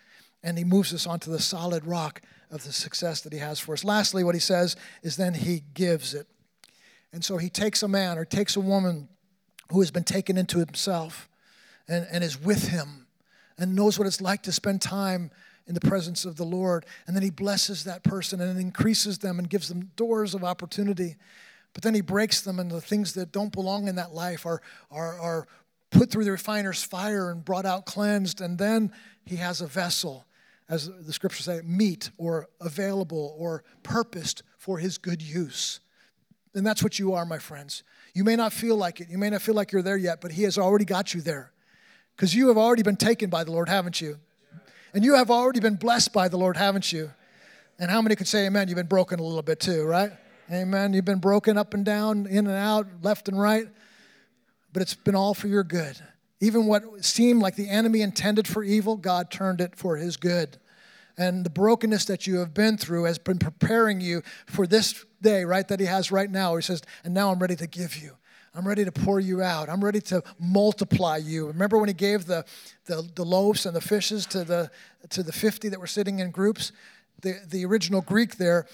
And 0.43 0.57
He 0.57 0.63
moves 0.63 0.93
us 0.93 1.05
onto 1.05 1.29
the 1.29 1.39
solid 1.39 1.85
rock 1.85 2.21
of 2.51 2.63
the 2.63 2.71
success 2.71 3.19
that 3.21 3.33
He 3.33 3.39
has 3.39 3.59
for 3.59 3.73
us. 3.73 3.83
Lastly, 3.83 4.23
what 4.23 4.35
He 4.35 4.41
says 4.41 4.77
is 5.01 5.17
then 5.17 5.33
He 5.33 5.63
gives 5.73 6.13
it. 6.13 6.27
And 7.13 7.23
so 7.23 7.37
He 7.37 7.49
takes 7.49 7.83
a 7.83 7.87
man 7.87 8.17
or 8.17 8.25
takes 8.25 8.57
a 8.57 8.59
woman 8.59 9.07
who 9.71 9.79
has 9.79 9.91
been 9.91 10.03
taken 10.03 10.37
into 10.37 10.59
Himself 10.59 11.29
and, 11.87 12.05
and 12.11 12.23
is 12.23 12.41
with 12.41 12.67
Him 12.67 13.07
and 13.57 13.75
knows 13.75 13.97
what 13.97 14.07
it's 14.07 14.19
like 14.19 14.43
to 14.43 14.51
spend 14.51 14.81
time 14.81 15.31
in 15.67 15.73
the 15.73 15.81
presence 15.81 16.25
of 16.25 16.35
the 16.35 16.43
Lord. 16.43 16.85
And 17.07 17.15
then 17.15 17.23
he 17.23 17.29
blesses 17.29 17.83
that 17.85 18.03
person 18.03 18.41
and 18.41 18.59
increases 18.59 19.19
them 19.19 19.39
and 19.39 19.49
gives 19.49 19.69
them 19.69 19.91
doors 19.95 20.33
of 20.33 20.43
opportunity. 20.43 21.15
But 21.73 21.83
then 21.83 21.95
he 21.95 22.01
breaks 22.01 22.41
them, 22.41 22.59
and 22.59 22.69
the 22.69 22.81
things 22.81 23.13
that 23.13 23.31
don't 23.31 23.51
belong 23.51 23.87
in 23.87 23.95
that 23.95 24.13
life 24.13 24.45
are, 24.45 24.61
are, 24.91 25.19
are 25.19 25.47
put 25.89 26.11
through 26.11 26.25
the 26.25 26.31
refiner's 26.31 26.83
fire 26.83 27.31
and 27.31 27.43
brought 27.43 27.65
out 27.65 27.85
cleansed. 27.85 28.41
And 28.41 28.57
then 28.57 28.91
he 29.25 29.37
has 29.37 29.61
a 29.61 29.67
vessel, 29.67 30.25
as 30.69 30.87
the 30.87 31.13
scriptures 31.13 31.45
say, 31.45 31.61
meet 31.63 32.11
or 32.17 32.47
available 32.61 33.35
or 33.37 33.63
purposed 33.81 34.43
for 34.57 34.77
his 34.77 34.97
good 34.97 35.21
use. 35.21 35.79
And 36.55 36.65
that's 36.65 36.83
what 36.83 36.99
you 36.99 37.13
are, 37.13 37.25
my 37.25 37.39
friends. 37.39 37.83
You 38.13 38.23
may 38.23 38.35
not 38.35 38.53
feel 38.53 38.75
like 38.75 39.01
it. 39.01 39.09
You 39.09 39.17
may 39.17 39.29
not 39.29 39.41
feel 39.41 39.55
like 39.55 39.71
you're 39.71 39.81
there 39.81 39.97
yet, 39.97 40.21
but 40.21 40.31
he 40.31 40.43
has 40.43 40.57
already 40.57 40.85
got 40.85 41.13
you 41.13 41.21
there. 41.21 41.51
Because 42.15 42.35
you 42.35 42.47
have 42.49 42.57
already 42.57 42.83
been 42.83 42.95
taken 42.95 43.29
by 43.29 43.43
the 43.43 43.51
Lord, 43.51 43.69
haven't 43.69 43.99
you? 43.99 44.19
And 44.93 45.03
you 45.03 45.15
have 45.15 45.31
already 45.31 45.59
been 45.59 45.75
blessed 45.75 46.13
by 46.13 46.27
the 46.27 46.37
Lord, 46.37 46.55
haven't 46.55 46.93
you? 46.93 47.11
And 47.79 47.89
how 47.89 48.01
many 48.01 48.15
could 48.15 48.27
say 48.27 48.45
amen? 48.45 48.67
You've 48.67 48.75
been 48.75 48.85
broken 48.85 49.19
a 49.19 49.23
little 49.23 49.41
bit 49.41 49.59
too, 49.59 49.83
right? 49.83 50.11
Amen. 50.51 50.93
You've 50.93 51.05
been 51.05 51.19
broken 51.19 51.57
up 51.57 51.73
and 51.73 51.83
down, 51.83 52.27
in 52.27 52.45
and 52.45 52.55
out, 52.55 52.87
left 53.01 53.27
and 53.27 53.39
right. 53.39 53.67
But 54.71 54.83
it's 54.83 54.93
been 54.93 55.15
all 55.15 55.33
for 55.33 55.47
your 55.47 55.63
good. 55.63 55.99
Even 56.39 56.65
what 56.65 57.03
seemed 57.03 57.41
like 57.41 57.55
the 57.55 57.69
enemy 57.69 58.01
intended 58.01 58.47
for 58.47 58.63
evil, 58.63 58.97
God 58.97 59.31
turned 59.31 59.61
it 59.61 59.75
for 59.75 59.97
his 59.97 60.17
good. 60.17 60.57
And 61.17 61.45
the 61.45 61.49
brokenness 61.49 62.05
that 62.05 62.27
you 62.27 62.37
have 62.37 62.53
been 62.53 62.77
through 62.77 63.05
has 63.05 63.17
been 63.17 63.39
preparing 63.39 64.01
you 64.01 64.21
for 64.45 64.67
this 64.67 65.05
day, 65.23 65.43
right, 65.45 65.67
that 65.67 65.79
he 65.79 65.87
has 65.87 66.11
right 66.11 66.29
now. 66.29 66.55
He 66.55 66.61
says, 66.61 66.83
and 67.03 67.13
now 67.13 67.31
I'm 67.31 67.39
ready 67.39 67.55
to 67.55 67.65
give 67.65 67.97
you. 67.97 68.11
I'm 68.55 68.67
ready 68.67 68.85
to 68.85 68.91
pour 68.91 69.19
you 69.19 69.41
out. 69.41 69.67
I'm 69.67 69.83
ready 69.83 70.01
to 70.01 70.21
multiply 70.39 71.17
you. 71.17 71.47
Remember 71.47 71.79
when 71.79 71.89
he 71.89 71.93
gave 71.93 72.27
the, 72.27 72.45
the, 72.85 73.09
the, 73.15 73.25
loaves 73.25 73.65
and 73.65 73.75
the 73.75 73.81
fishes 73.81 74.27
to 74.27 74.43
the, 74.43 74.69
to 75.09 75.23
the 75.23 75.31
50 75.31 75.69
that 75.69 75.79
were 75.79 75.87
sitting 75.87 76.19
in 76.19 76.29
groups? 76.29 76.71
The, 77.21 77.39
the 77.47 77.65
original 77.65 78.01
Greek 78.01 78.35
there 78.35 78.67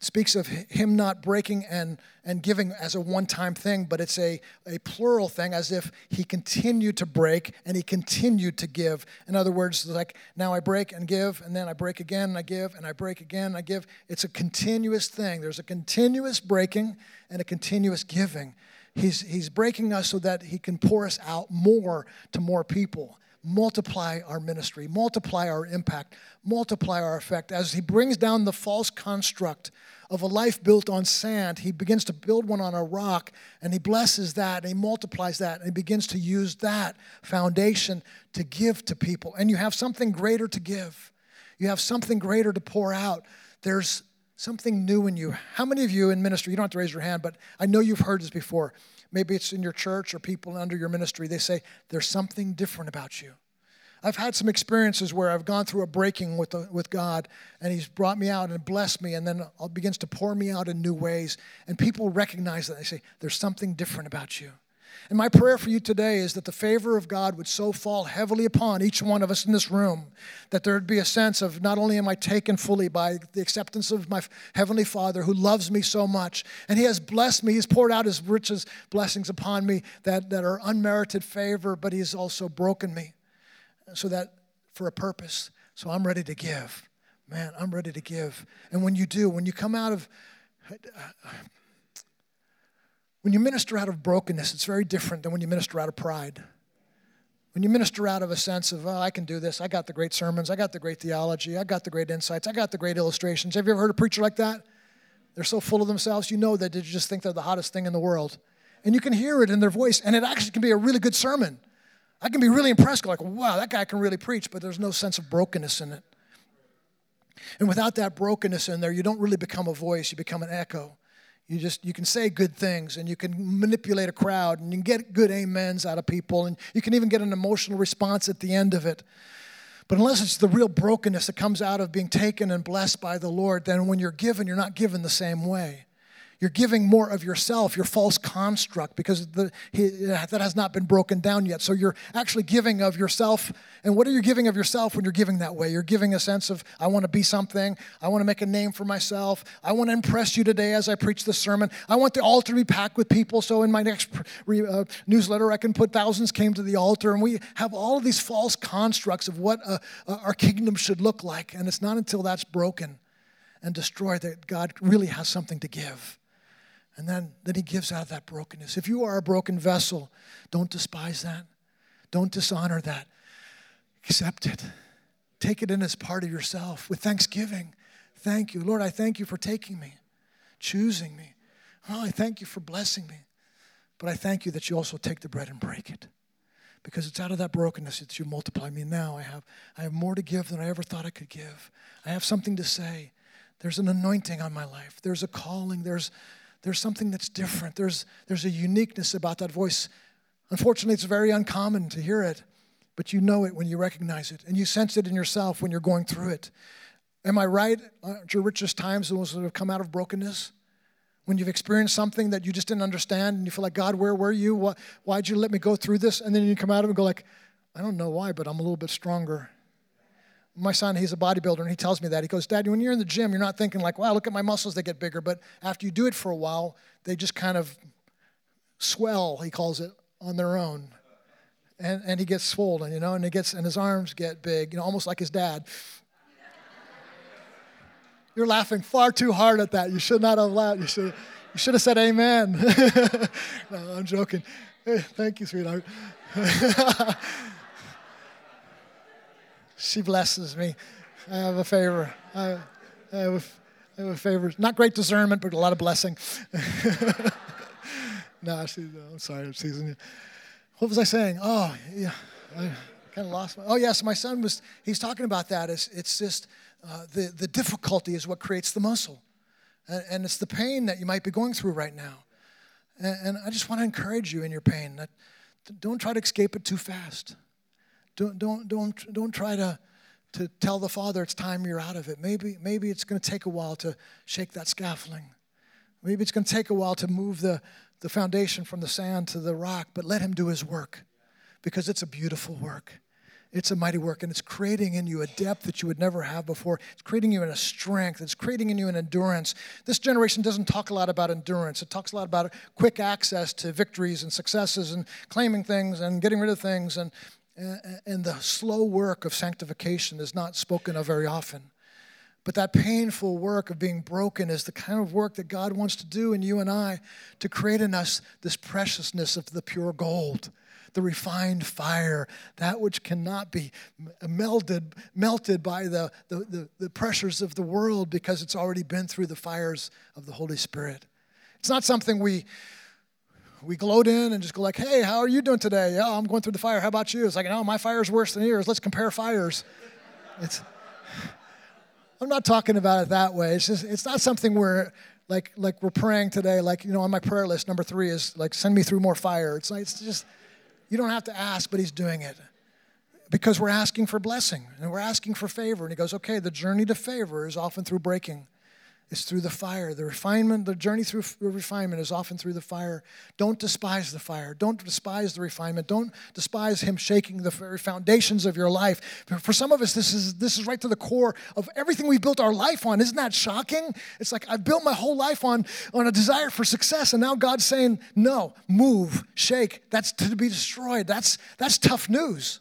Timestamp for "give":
8.66-9.04, 11.06-11.42, 12.42-12.74, 13.62-13.86, 38.44-38.84, 40.60-41.10, 86.34-86.88, 88.00-88.44, 165.68-166.16, 190.22-190.48, 191.28-191.70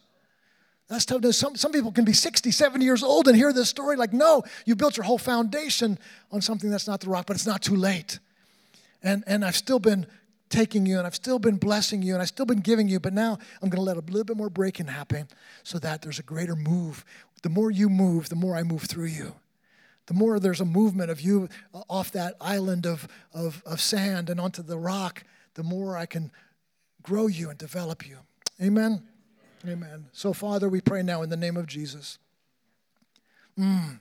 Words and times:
That's 0.90 1.06
tough. 1.06 1.24
Some, 1.36 1.56
some 1.56 1.72
people 1.72 1.92
can 1.92 2.04
be 2.04 2.14
60, 2.14 2.50
70 2.50 2.84
years 2.84 3.04
old 3.04 3.28
and 3.28 3.38
hear 3.38 3.54
this 3.54 3.70
story 3.70 3.96
like, 3.96 4.12
no, 4.12 4.44
you 4.66 4.76
built 4.76 4.98
your 4.98 5.04
whole 5.04 5.20
foundation 5.20 6.00
on 6.32 6.42
something 6.42 6.70
that's 6.70 6.88
not 6.88 7.00
the 7.00 7.10
rock, 7.10 7.28
but 7.28 7.36
it's 7.36 7.46
not 7.46 7.62
too 7.62 7.76
late. 7.76 8.20
And, 9.04 9.24
and 9.28 9.46
I've 9.46 9.56
still 9.56 9.80
been 9.80 10.08
taking 10.50 10.88
you 10.88 10.98
and 10.98 11.06
I've 11.06 11.16
still 11.16 11.38
been 11.38 11.58
blessing 11.58 12.02
you 12.02 12.14
and 12.14 12.22
I've 12.24 12.28
still 12.28 12.48
been 12.48 12.60
giving 12.60 12.88
you, 12.88 13.00
but 13.00 13.14
now 13.14 13.38
I'm 13.62 13.70
going 13.70 13.78
to 13.78 13.84
let 13.84 13.98
a 13.98 14.00
little 14.00 14.24
bit 14.24 14.36
more 14.36 14.50
breaking 14.50 14.88
happen 14.88 15.28
so 15.62 15.78
that 15.78 16.02
there's 16.02 16.18
a 16.18 16.24
greater 16.24 16.56
move. 16.56 17.06
The 17.44 17.50
more 17.50 17.70
you 17.70 17.88
move, 17.88 18.30
the 18.30 18.36
more 18.36 18.56
I 18.56 18.64
move 18.64 18.82
through 18.82 19.06
you. 19.06 19.36
The 20.08 20.16
more 20.16 20.40
there's 20.40 20.60
a 20.60 20.66
movement 20.66 21.12
of 21.12 21.22
you 21.22 21.50
uh, 21.72 21.84
off 21.88 22.12
that 22.14 22.34
island 22.42 22.88
of, 22.88 23.08
of, 23.32 23.62
of 23.64 23.80
sand 23.80 24.32
and 24.32 24.40
onto 24.40 24.64
the 24.64 24.78
rock, 24.78 25.24
the 25.54 25.62
more 25.62 25.96
I 25.96 26.08
can 26.08 26.32
grow 27.04 27.28
you 27.28 27.52
and 27.52 27.60
develop 27.60 28.08
you. 28.08 28.18
Amen. 28.60 29.04
Amen. 29.68 30.06
So, 30.14 30.34
Father, 30.34 30.70
we 30.70 30.80
pray 30.80 31.04
now 31.04 31.22
in 31.22 31.30
the 31.30 31.38
name 31.38 31.58
of 31.58 31.68
Jesus. 31.68 32.18
Mm. 33.58 34.00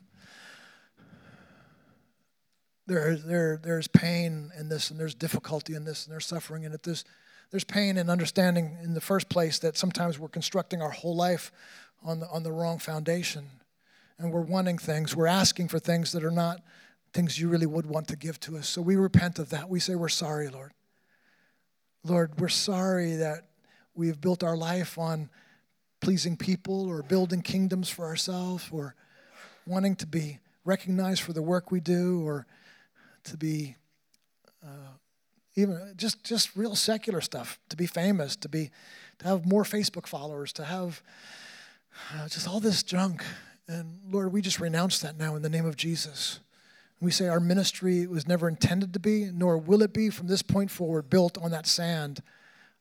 There, 2.87 3.17
there, 3.17 3.61
there's 3.63 3.89
pain 3.89 4.51
in 4.59 4.69
this, 4.69 4.91
and 4.91 5.01
there's 5.01 5.15
difficulty 5.15 5.75
in 5.75 5.85
this, 5.85 6.07
and 6.07 6.13
there's 6.13 6.27
suffering 6.27 6.63
in 6.63 6.73
it. 6.73 6.85
There's, 6.85 7.05
there's 7.51 7.65
pain 7.65 7.97
in 7.97 8.09
understanding 8.09 8.79
in 8.83 8.95
the 8.95 9.01
first 9.01 9.29
place 9.29 9.59
that 9.59 9.77
sometimes 9.77 10.19
we're 10.19 10.29
constructing 10.29 10.81
our 10.81 10.91
whole 10.91 11.17
life 11.17 11.51
on 12.05 12.21
the, 12.21 12.29
on 12.29 12.45
the 12.45 12.53
wrong 12.53 12.79
foundation. 12.79 13.47
And 14.19 14.33
we're 14.33 14.41
wanting 14.43 14.79
things, 14.79 15.15
we're 15.15 15.27
asking 15.27 15.69
for 15.69 15.79
things 15.79 16.13
that 16.13 16.25
are 16.25 16.31
not 16.31 16.61
things 17.13 17.39
you 17.39 17.49
really 17.49 17.67
would 17.67 17.87
want 17.87 18.09
to 18.09 18.17
give 18.17 18.39
to 18.41 18.57
us. 18.57 18.69
So 18.69 18.83
we 18.83 18.97
repent 18.97 19.39
of 19.39 19.51
that. 19.51 19.69
We 19.69 19.81
say 19.81 19.95
we're 19.95 20.09
sorry, 20.09 20.49
Lord. 20.49 20.73
Lord, 22.05 22.39
we're 22.41 22.49
sorry 22.49 23.17
that 23.17 23.49
we've 23.95 24.21
built 24.21 24.43
our 24.43 24.57
life 24.57 24.99
on 24.99 25.31
pleasing 26.01 26.37
people 26.37 26.89
or 26.89 27.03
building 27.03 27.43
kingdoms 27.43 27.89
for 27.89 28.05
ourselves 28.05 28.69
or 28.71 28.95
wanting 29.67 29.97
to 29.97 30.07
be 30.07 30.39
recognized 30.65 31.23
for 31.23 31.33
the 31.33 31.43
work 31.43 31.71
we 31.71 31.81
do 31.81 32.23
or 32.27 32.47
to 33.25 33.37
be 33.37 33.77
uh, 34.65 34.93
even 35.57 35.95
just 35.97 36.23
just 36.25 36.55
real 36.57 36.75
secular 36.75 37.21
stuff 37.21 37.59
to 37.69 37.77
be 37.77 37.87
famous 37.87 38.37
to 38.37 38.49
be 38.49 38.71
to 39.19 39.27
have 39.27 39.47
more 39.47 39.65
facebook 39.65 40.07
followers 40.07 40.53
to 40.53 40.65
have 40.65 41.03
uh, 42.15 42.29
just 42.29 42.47
all 42.47 42.61
this 42.61 42.83
junk. 42.83 43.25
And 43.67 44.01
lord 44.11 44.33
we 44.33 44.41
just 44.41 44.61
renounce 44.61 45.01
that 45.01 45.19
now 45.19 45.37
in 45.37 45.43
the 45.43 45.51
name 45.51 45.67
of 45.67 45.77
jesus. 45.77 46.41
We 47.01 47.13
say 47.13 47.29
our 47.29 47.39
ministry 47.41 48.07
was 48.09 48.27
never 48.27 48.49
intended 48.49 48.93
to 48.93 48.99
be 48.99 49.31
nor 49.33 49.59
will 49.59 49.83
it 49.83 49.93
be 49.93 50.11
from 50.11 50.27
this 50.27 50.43
point 50.43 50.71
forward 50.71 51.11
built 51.11 51.39
on 51.39 51.51
that 51.51 51.67
sand 51.67 52.23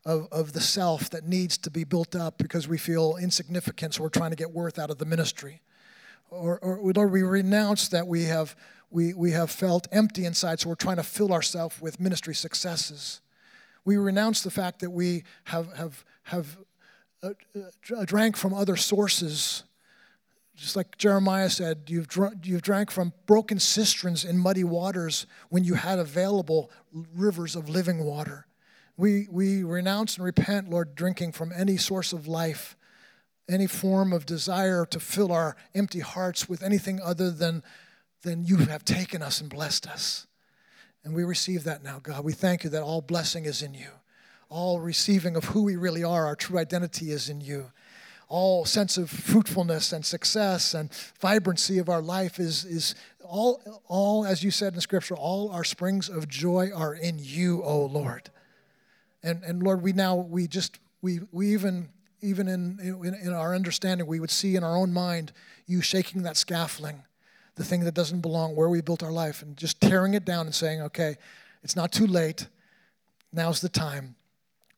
of, 0.07 0.27
of 0.31 0.53
the 0.53 0.61
self 0.61 1.11
that 1.11 1.27
needs 1.27 1.59
to 1.59 1.69
be 1.69 1.83
built 1.83 2.15
up 2.15 2.39
because 2.39 2.67
we 2.67 2.79
feel 2.79 3.17
insignificant 3.21 3.93
so 3.93 4.01
we're 4.01 4.09
trying 4.09 4.31
to 4.31 4.35
get 4.35 4.51
worth 4.51 4.79
out 4.79 4.89
of 4.89 4.97
the 4.97 5.05
ministry 5.05 5.61
or, 6.31 6.57
or 6.59 6.79
lord 6.93 7.11
we 7.11 7.21
renounce 7.21 7.89
that 7.89 8.07
we 8.07 8.23
have 8.23 8.55
we, 8.89 9.13
we 9.13 9.31
have 9.31 9.51
felt 9.51 9.87
empty 9.91 10.25
inside, 10.25 10.59
so 10.59 10.69
we're 10.69 10.75
trying 10.75 10.95
to 10.97 11.03
fill 11.03 11.33
ourselves 11.33 11.81
with 11.81 11.99
ministry 11.99 12.33
successes. 12.33 13.21
We 13.83 13.97
renounce 13.97 14.41
the 14.41 14.51
fact 14.51 14.79
that 14.79 14.91
we 14.91 15.23
have, 15.45 15.73
have, 15.73 16.05
have 16.23 16.57
uh, 17.21 17.31
uh, 17.55 18.05
drank 18.05 18.37
from 18.37 18.53
other 18.53 18.75
sources. 18.75 19.63
Just 20.55 20.75
like 20.75 20.97
Jeremiah 20.97 21.49
said, 21.49 21.83
you've, 21.87 22.07
dr- 22.07 22.45
you've 22.45 22.61
drank 22.61 22.91
from 22.91 23.13
broken 23.25 23.59
cisterns 23.59 24.23
in 24.23 24.37
muddy 24.37 24.63
waters 24.63 25.25
when 25.49 25.63
you 25.63 25.75
had 25.75 25.99
available 25.99 26.71
rivers 27.13 27.55
of 27.55 27.69
living 27.69 28.03
water. 28.03 28.46
We, 28.97 29.27
we 29.29 29.63
renounce 29.63 30.17
and 30.17 30.25
repent, 30.25 30.69
Lord, 30.69 30.95
drinking 30.95 31.33
from 31.33 31.53
any 31.55 31.77
source 31.77 32.13
of 32.13 32.27
life, 32.27 32.75
any 33.47 33.67
form 33.67 34.11
of 34.11 34.25
desire 34.25 34.85
to 34.87 34.99
fill 34.99 35.31
our 35.31 35.55
empty 35.75 35.99
hearts 35.99 36.49
with 36.49 36.63
anything 36.63 36.99
other 37.01 37.29
than 37.29 37.63
then 38.23 38.43
you 38.43 38.57
have 38.57 38.83
taken 38.83 39.21
us 39.21 39.39
and 39.39 39.49
blessed 39.49 39.87
us. 39.87 40.27
And 41.03 41.13
we 41.13 41.23
receive 41.23 41.63
that 41.63 41.83
now, 41.83 41.99
God. 41.99 42.23
We 42.25 42.33
thank 42.33 42.63
you 42.63 42.69
that 42.71 42.81
all 42.81 43.01
blessing 43.01 43.45
is 43.45 43.61
in 43.61 43.73
you. 43.73 43.89
All 44.49 44.79
receiving 44.79 45.35
of 45.35 45.45
who 45.45 45.63
we 45.63 45.75
really 45.75 46.03
are, 46.03 46.25
our 46.25 46.35
true 46.35 46.57
identity 46.57 47.11
is 47.11 47.29
in 47.29 47.39
you. 47.39 47.71
All 48.27 48.65
sense 48.65 48.97
of 48.97 49.09
fruitfulness 49.09 49.93
and 49.93 50.05
success 50.05 50.73
and 50.73 50.89
vibrancy 51.21 51.77
of 51.77 51.87
our 51.87 52.01
life 52.01 52.39
is, 52.39 52.65
is 52.65 52.95
all, 53.23 53.61
all, 53.87 54.25
as 54.25 54.43
you 54.43 54.51
said 54.51 54.73
in 54.73 54.81
Scripture, 54.81 55.15
all 55.15 55.49
our 55.51 55.63
springs 55.63 56.09
of 56.09 56.27
joy 56.27 56.71
are 56.75 56.93
in 56.93 57.19
you, 57.19 57.63
O 57.63 57.85
Lord. 57.85 58.29
And, 59.23 59.43
and 59.43 59.63
Lord, 59.63 59.81
we 59.81 59.93
now, 59.93 60.15
we 60.15 60.47
just, 60.47 60.79
we, 61.01 61.19
we 61.31 61.53
even, 61.53 61.89
even 62.21 62.47
in, 62.47 62.79
in, 62.79 63.13
in 63.13 63.33
our 63.33 63.55
understanding, 63.55 64.07
we 64.07 64.19
would 64.19 64.31
see 64.31 64.55
in 64.55 64.63
our 64.63 64.77
own 64.77 64.93
mind 64.93 65.31
you 65.65 65.81
shaking 65.81 66.23
that 66.23 66.37
scaffolding 66.37 67.03
the 67.57 67.63
thing 67.63 67.83
that 67.83 67.93
doesn't 67.93 68.21
belong 68.21 68.55
where 68.55 68.69
we 68.69 68.81
built 68.81 69.03
our 69.03 69.11
life 69.11 69.41
and 69.41 69.57
just 69.57 69.81
tearing 69.81 70.13
it 70.13 70.23
down 70.23 70.45
and 70.45 70.55
saying, 70.55 70.81
okay, 70.81 71.17
it's 71.63 71.75
not 71.75 71.91
too 71.91 72.05
late. 72.07 72.47
Now's 73.33 73.61
the 73.61 73.69
time. 73.69 74.15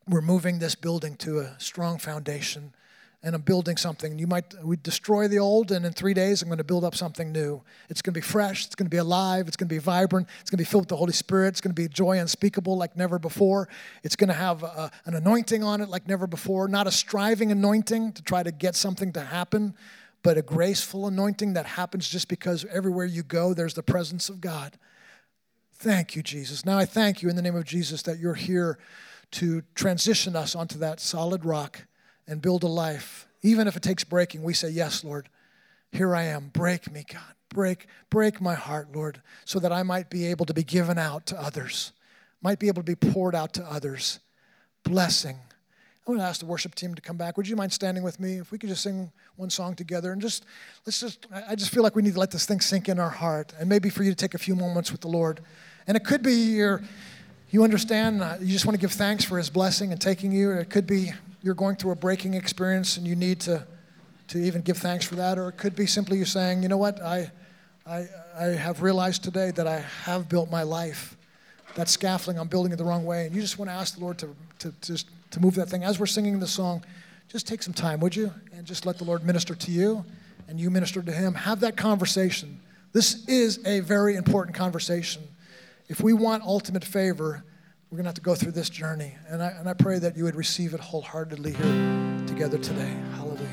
We're 0.08 0.22
moving 0.22 0.60
this 0.60 0.76
building 0.76 1.16
to 1.18 1.40
a 1.40 1.56
strong 1.60 2.00
foundation 2.00 2.74
and 3.22 3.36
I'm 3.36 3.42
building 3.42 3.76
something. 3.76 4.18
You 4.18 4.28
might 4.28 4.54
we 4.64 4.78
destroy 4.78 5.28
the 5.28 5.40
old, 5.40 5.72
and 5.72 5.86
in 5.86 5.92
three 5.92 6.14
days 6.14 6.42
I'm 6.42 6.48
going 6.48 6.60
to 6.60 6.64
build 6.64 6.86
up 6.86 6.96
something 6.96 7.32
new. 7.32 7.62
It's 7.90 8.02
going 8.02 8.14
to 8.14 8.18
be 8.18 8.26
fresh. 8.26 8.66
It's 8.66 8.76
going 8.76 8.86
to 8.86 8.90
be 8.90 8.98
alive. 8.98 9.48
It's 9.48 9.58
going 9.58 9.68
to 9.68 9.76
be 9.76 9.80
vibrant. 9.80 10.28
It's 10.40 10.50
going 10.50 10.58
to 10.58 10.64
be 10.64 10.70
filled 10.70 10.84
with 10.84 10.90
the 10.90 10.96
Holy 10.96 11.12
Spirit. 11.12 11.50
It's 11.50 11.62
going 11.62 11.76
to 11.76 11.82
be 11.82 11.90
joy 11.90 12.18
unspeakable 12.18 12.78
like 12.78 12.96
never 12.96 13.20
before. 13.20 13.68
It's 14.04 14.16
going 14.16 14.30
to 14.30 14.34
have 14.34 14.64
a, 14.64 14.90
an 15.06 15.16
anointing 15.16 15.64
on 15.64 15.82
it 15.82 15.90
like 15.90 16.08
never 16.08 16.28
before. 16.28 16.70
Not 16.70 16.88
a 16.88 16.92
striving 16.92 17.52
anointing 17.52 18.14
to 18.14 18.24
try 18.24 18.42
to 18.42 18.54
get 18.54 18.76
something 18.76 19.12
to 19.14 19.22
happen, 19.22 19.76
but 20.24 20.38
a 20.38 20.42
graceful 20.42 21.08
anointing 21.08 21.54
that 21.54 21.66
happens 21.66 22.08
just 22.08 22.30
because 22.30 22.66
everywhere 22.72 23.06
you 23.06 23.24
go, 23.24 23.54
there's 23.54 23.74
the 23.74 23.84
presence 23.84 24.30
of 24.30 24.40
God. 24.40 24.78
Thank 25.74 26.16
you, 26.16 26.24
Jesus. 26.24 26.66
Now 26.66 26.78
I 26.78 26.86
thank 26.86 27.22
you 27.22 27.30
in 27.30 27.36
the 27.36 27.42
name 27.42 27.56
of 27.56 27.66
Jesus 27.66 28.02
that 28.04 28.18
you're 28.18 28.34
here 28.34 28.80
to 29.32 29.62
transition 29.76 30.36
us 30.36 30.56
onto 30.56 30.80
that 30.80 31.00
solid 31.00 31.44
rock 31.46 31.86
and 32.30 32.42
build 32.42 32.64
a 32.64 32.68
life. 32.68 33.28
Even 33.42 33.68
if 33.68 33.76
it 33.76 33.84
takes 33.84 34.04
breaking, 34.04 34.44
we 34.44 34.54
say, 34.54 34.70
Yes, 34.70 35.04
Lord, 35.04 35.30
here 35.92 36.16
I 36.16 36.24
am. 36.24 36.50
Break 36.50 36.92
me, 36.92 37.06
God. 37.12 37.22
Break, 37.50 37.88
break 38.10 38.40
my 38.40 38.54
heart, 38.54 38.90
Lord, 38.94 39.22
so 39.44 39.60
that 39.60 39.72
I 39.72 39.82
might 39.82 40.10
be 40.10 40.28
able 40.28 40.46
to 40.46 40.54
be 40.54 40.64
given 40.64 41.00
out 41.00 41.26
to 41.28 41.42
others, 41.42 41.94
might 42.42 42.60
be 42.60 42.68
able 42.68 42.84
to 42.84 42.96
be 42.96 43.12
poured 43.12 43.34
out 43.34 43.54
to 43.54 43.64
others. 43.64 44.20
Blessing 44.84 45.38
I'm 46.10 46.16
going 46.16 46.26
to 46.26 46.28
ask 46.28 46.40
the 46.40 46.48
worship 46.48 46.74
team 46.74 46.96
to 46.96 47.02
come 47.04 47.18
back. 47.18 47.38
Would 47.38 47.48
you 47.48 47.56
mind 47.56 47.72
standing 47.72 48.02
with 48.02 48.20
me? 48.20 48.40
If 48.40 48.52
we 48.52 48.58
could 48.58 48.70
just 48.70 48.82
sing 48.82 49.12
one 49.36 49.52
song 49.52 49.76
together 49.76 50.12
and 50.12 50.20
just, 50.20 50.44
let's 50.84 51.00
just, 51.00 51.28
I 51.48 51.54
just 51.54 51.70
feel 51.70 51.84
like 51.84 51.96
we 51.96 52.02
need 52.02 52.16
to 52.16 52.20
let 52.20 52.32
this 52.32 52.48
thing 52.48 52.62
sink 52.62 52.90
in 52.90 52.98
our 52.98 53.12
heart 53.12 53.54
and 53.60 53.70
maybe 53.70 53.92
for 53.92 54.02
you 54.02 54.10
to 54.10 54.16
take 54.16 54.34
a 54.34 54.40
few 54.40 54.56
moments 54.56 54.92
with 54.92 55.02
the 55.02 55.08
Lord. 55.08 55.40
And 55.86 55.96
it 55.96 56.04
could 56.04 56.24
be 56.24 56.34
you're, 56.34 56.82
you 57.52 57.64
understand, 57.64 58.24
uh, 58.24 58.38
you 58.40 58.48
just 58.48 58.66
want 58.66 58.74
to 58.74 58.82
give 58.82 58.92
thanks 58.92 59.24
for 59.24 59.38
his 59.38 59.52
blessing 59.52 59.92
and 59.92 60.02
taking 60.02 60.32
you. 60.32 60.50
It 60.50 60.72
could 60.72 60.88
be 60.88 61.14
you're 61.42 61.56
going 61.56 61.76
through 61.76 61.92
a 61.92 61.96
breaking 61.96 62.34
experience 62.34 62.98
and 62.98 63.08
you 63.08 63.16
need 63.16 63.40
to, 63.42 63.66
to 64.28 64.38
even 64.38 64.62
give 64.62 64.78
thanks 64.78 65.06
for 65.06 65.16
that. 65.16 65.38
Or 65.38 65.50
it 65.50 65.54
could 65.54 65.76
be 65.76 65.86
simply 65.86 66.18
you 66.18 66.26
saying, 66.26 66.64
you 66.64 66.70
know 66.70 66.78
what, 66.78 67.02
I, 67.02 67.32
I, 67.86 68.08
I 68.38 68.44
have 68.46 68.82
realized 68.82 69.24
today 69.24 69.52
that 69.52 69.68
I 69.68 69.80
have 70.04 70.30
built 70.30 70.52
my 70.52 70.64
life. 70.64 71.16
That 71.76 71.88
scaffolding, 71.88 72.40
I'm 72.40 72.48
building 72.48 72.72
it 72.72 72.76
the 72.78 72.84
wrong 72.84 73.06
way. 73.06 73.26
And 73.26 73.36
you 73.36 73.42
just 73.42 73.58
want 73.58 73.70
to 73.70 73.76
ask 73.76 73.96
the 73.96 74.02
Lord 74.02 74.18
to, 74.20 74.36
to, 74.60 74.74
just 74.82 75.08
to 75.32 75.40
move 75.40 75.56
that 75.56 75.70
thing. 75.70 75.84
As 75.84 76.00
we're 76.00 76.08
singing 76.08 76.40
the 76.40 76.48
song, 76.48 76.84
just 77.28 77.48
take 77.48 77.62
some 77.62 77.74
time, 77.74 78.00
would 78.00 78.16
you? 78.16 78.34
And 78.54 78.66
just 78.66 78.86
let 78.86 78.98
the 78.98 79.04
Lord 79.04 79.24
minister 79.24 79.56
to 79.56 79.72
you 79.72 80.04
and 80.48 80.60
you 80.60 80.70
minister 80.72 81.02
to 81.02 81.12
Him. 81.12 81.36
Have 81.36 81.60
that 81.60 81.78
conversation. 81.78 82.60
This 82.92 83.28
is 83.28 83.66
a 83.66 83.82
very 83.82 84.16
important 84.16 84.58
conversation. 84.58 85.22
If 85.88 86.02
we 86.02 86.12
want 86.14 86.44
ultimate 86.44 86.84
favor, 86.84 87.44
we're 87.90 87.96
going 87.96 88.04
to 88.04 88.10
have 88.10 88.16
to 88.16 88.22
go 88.22 88.36
through 88.36 88.52
this 88.52 88.70
journey. 88.70 89.16
And 89.28 89.42
I, 89.42 89.48
and 89.48 89.68
I 89.68 89.74
pray 89.74 89.98
that 90.00 90.16
you 90.16 90.24
would 90.26 90.36
receive 90.36 90.76
it 90.76 90.80
wholeheartedly 90.80 91.54
here 91.54 92.28
together 92.28 92.60
today. 92.60 92.96
Hallelujah. 93.16 93.50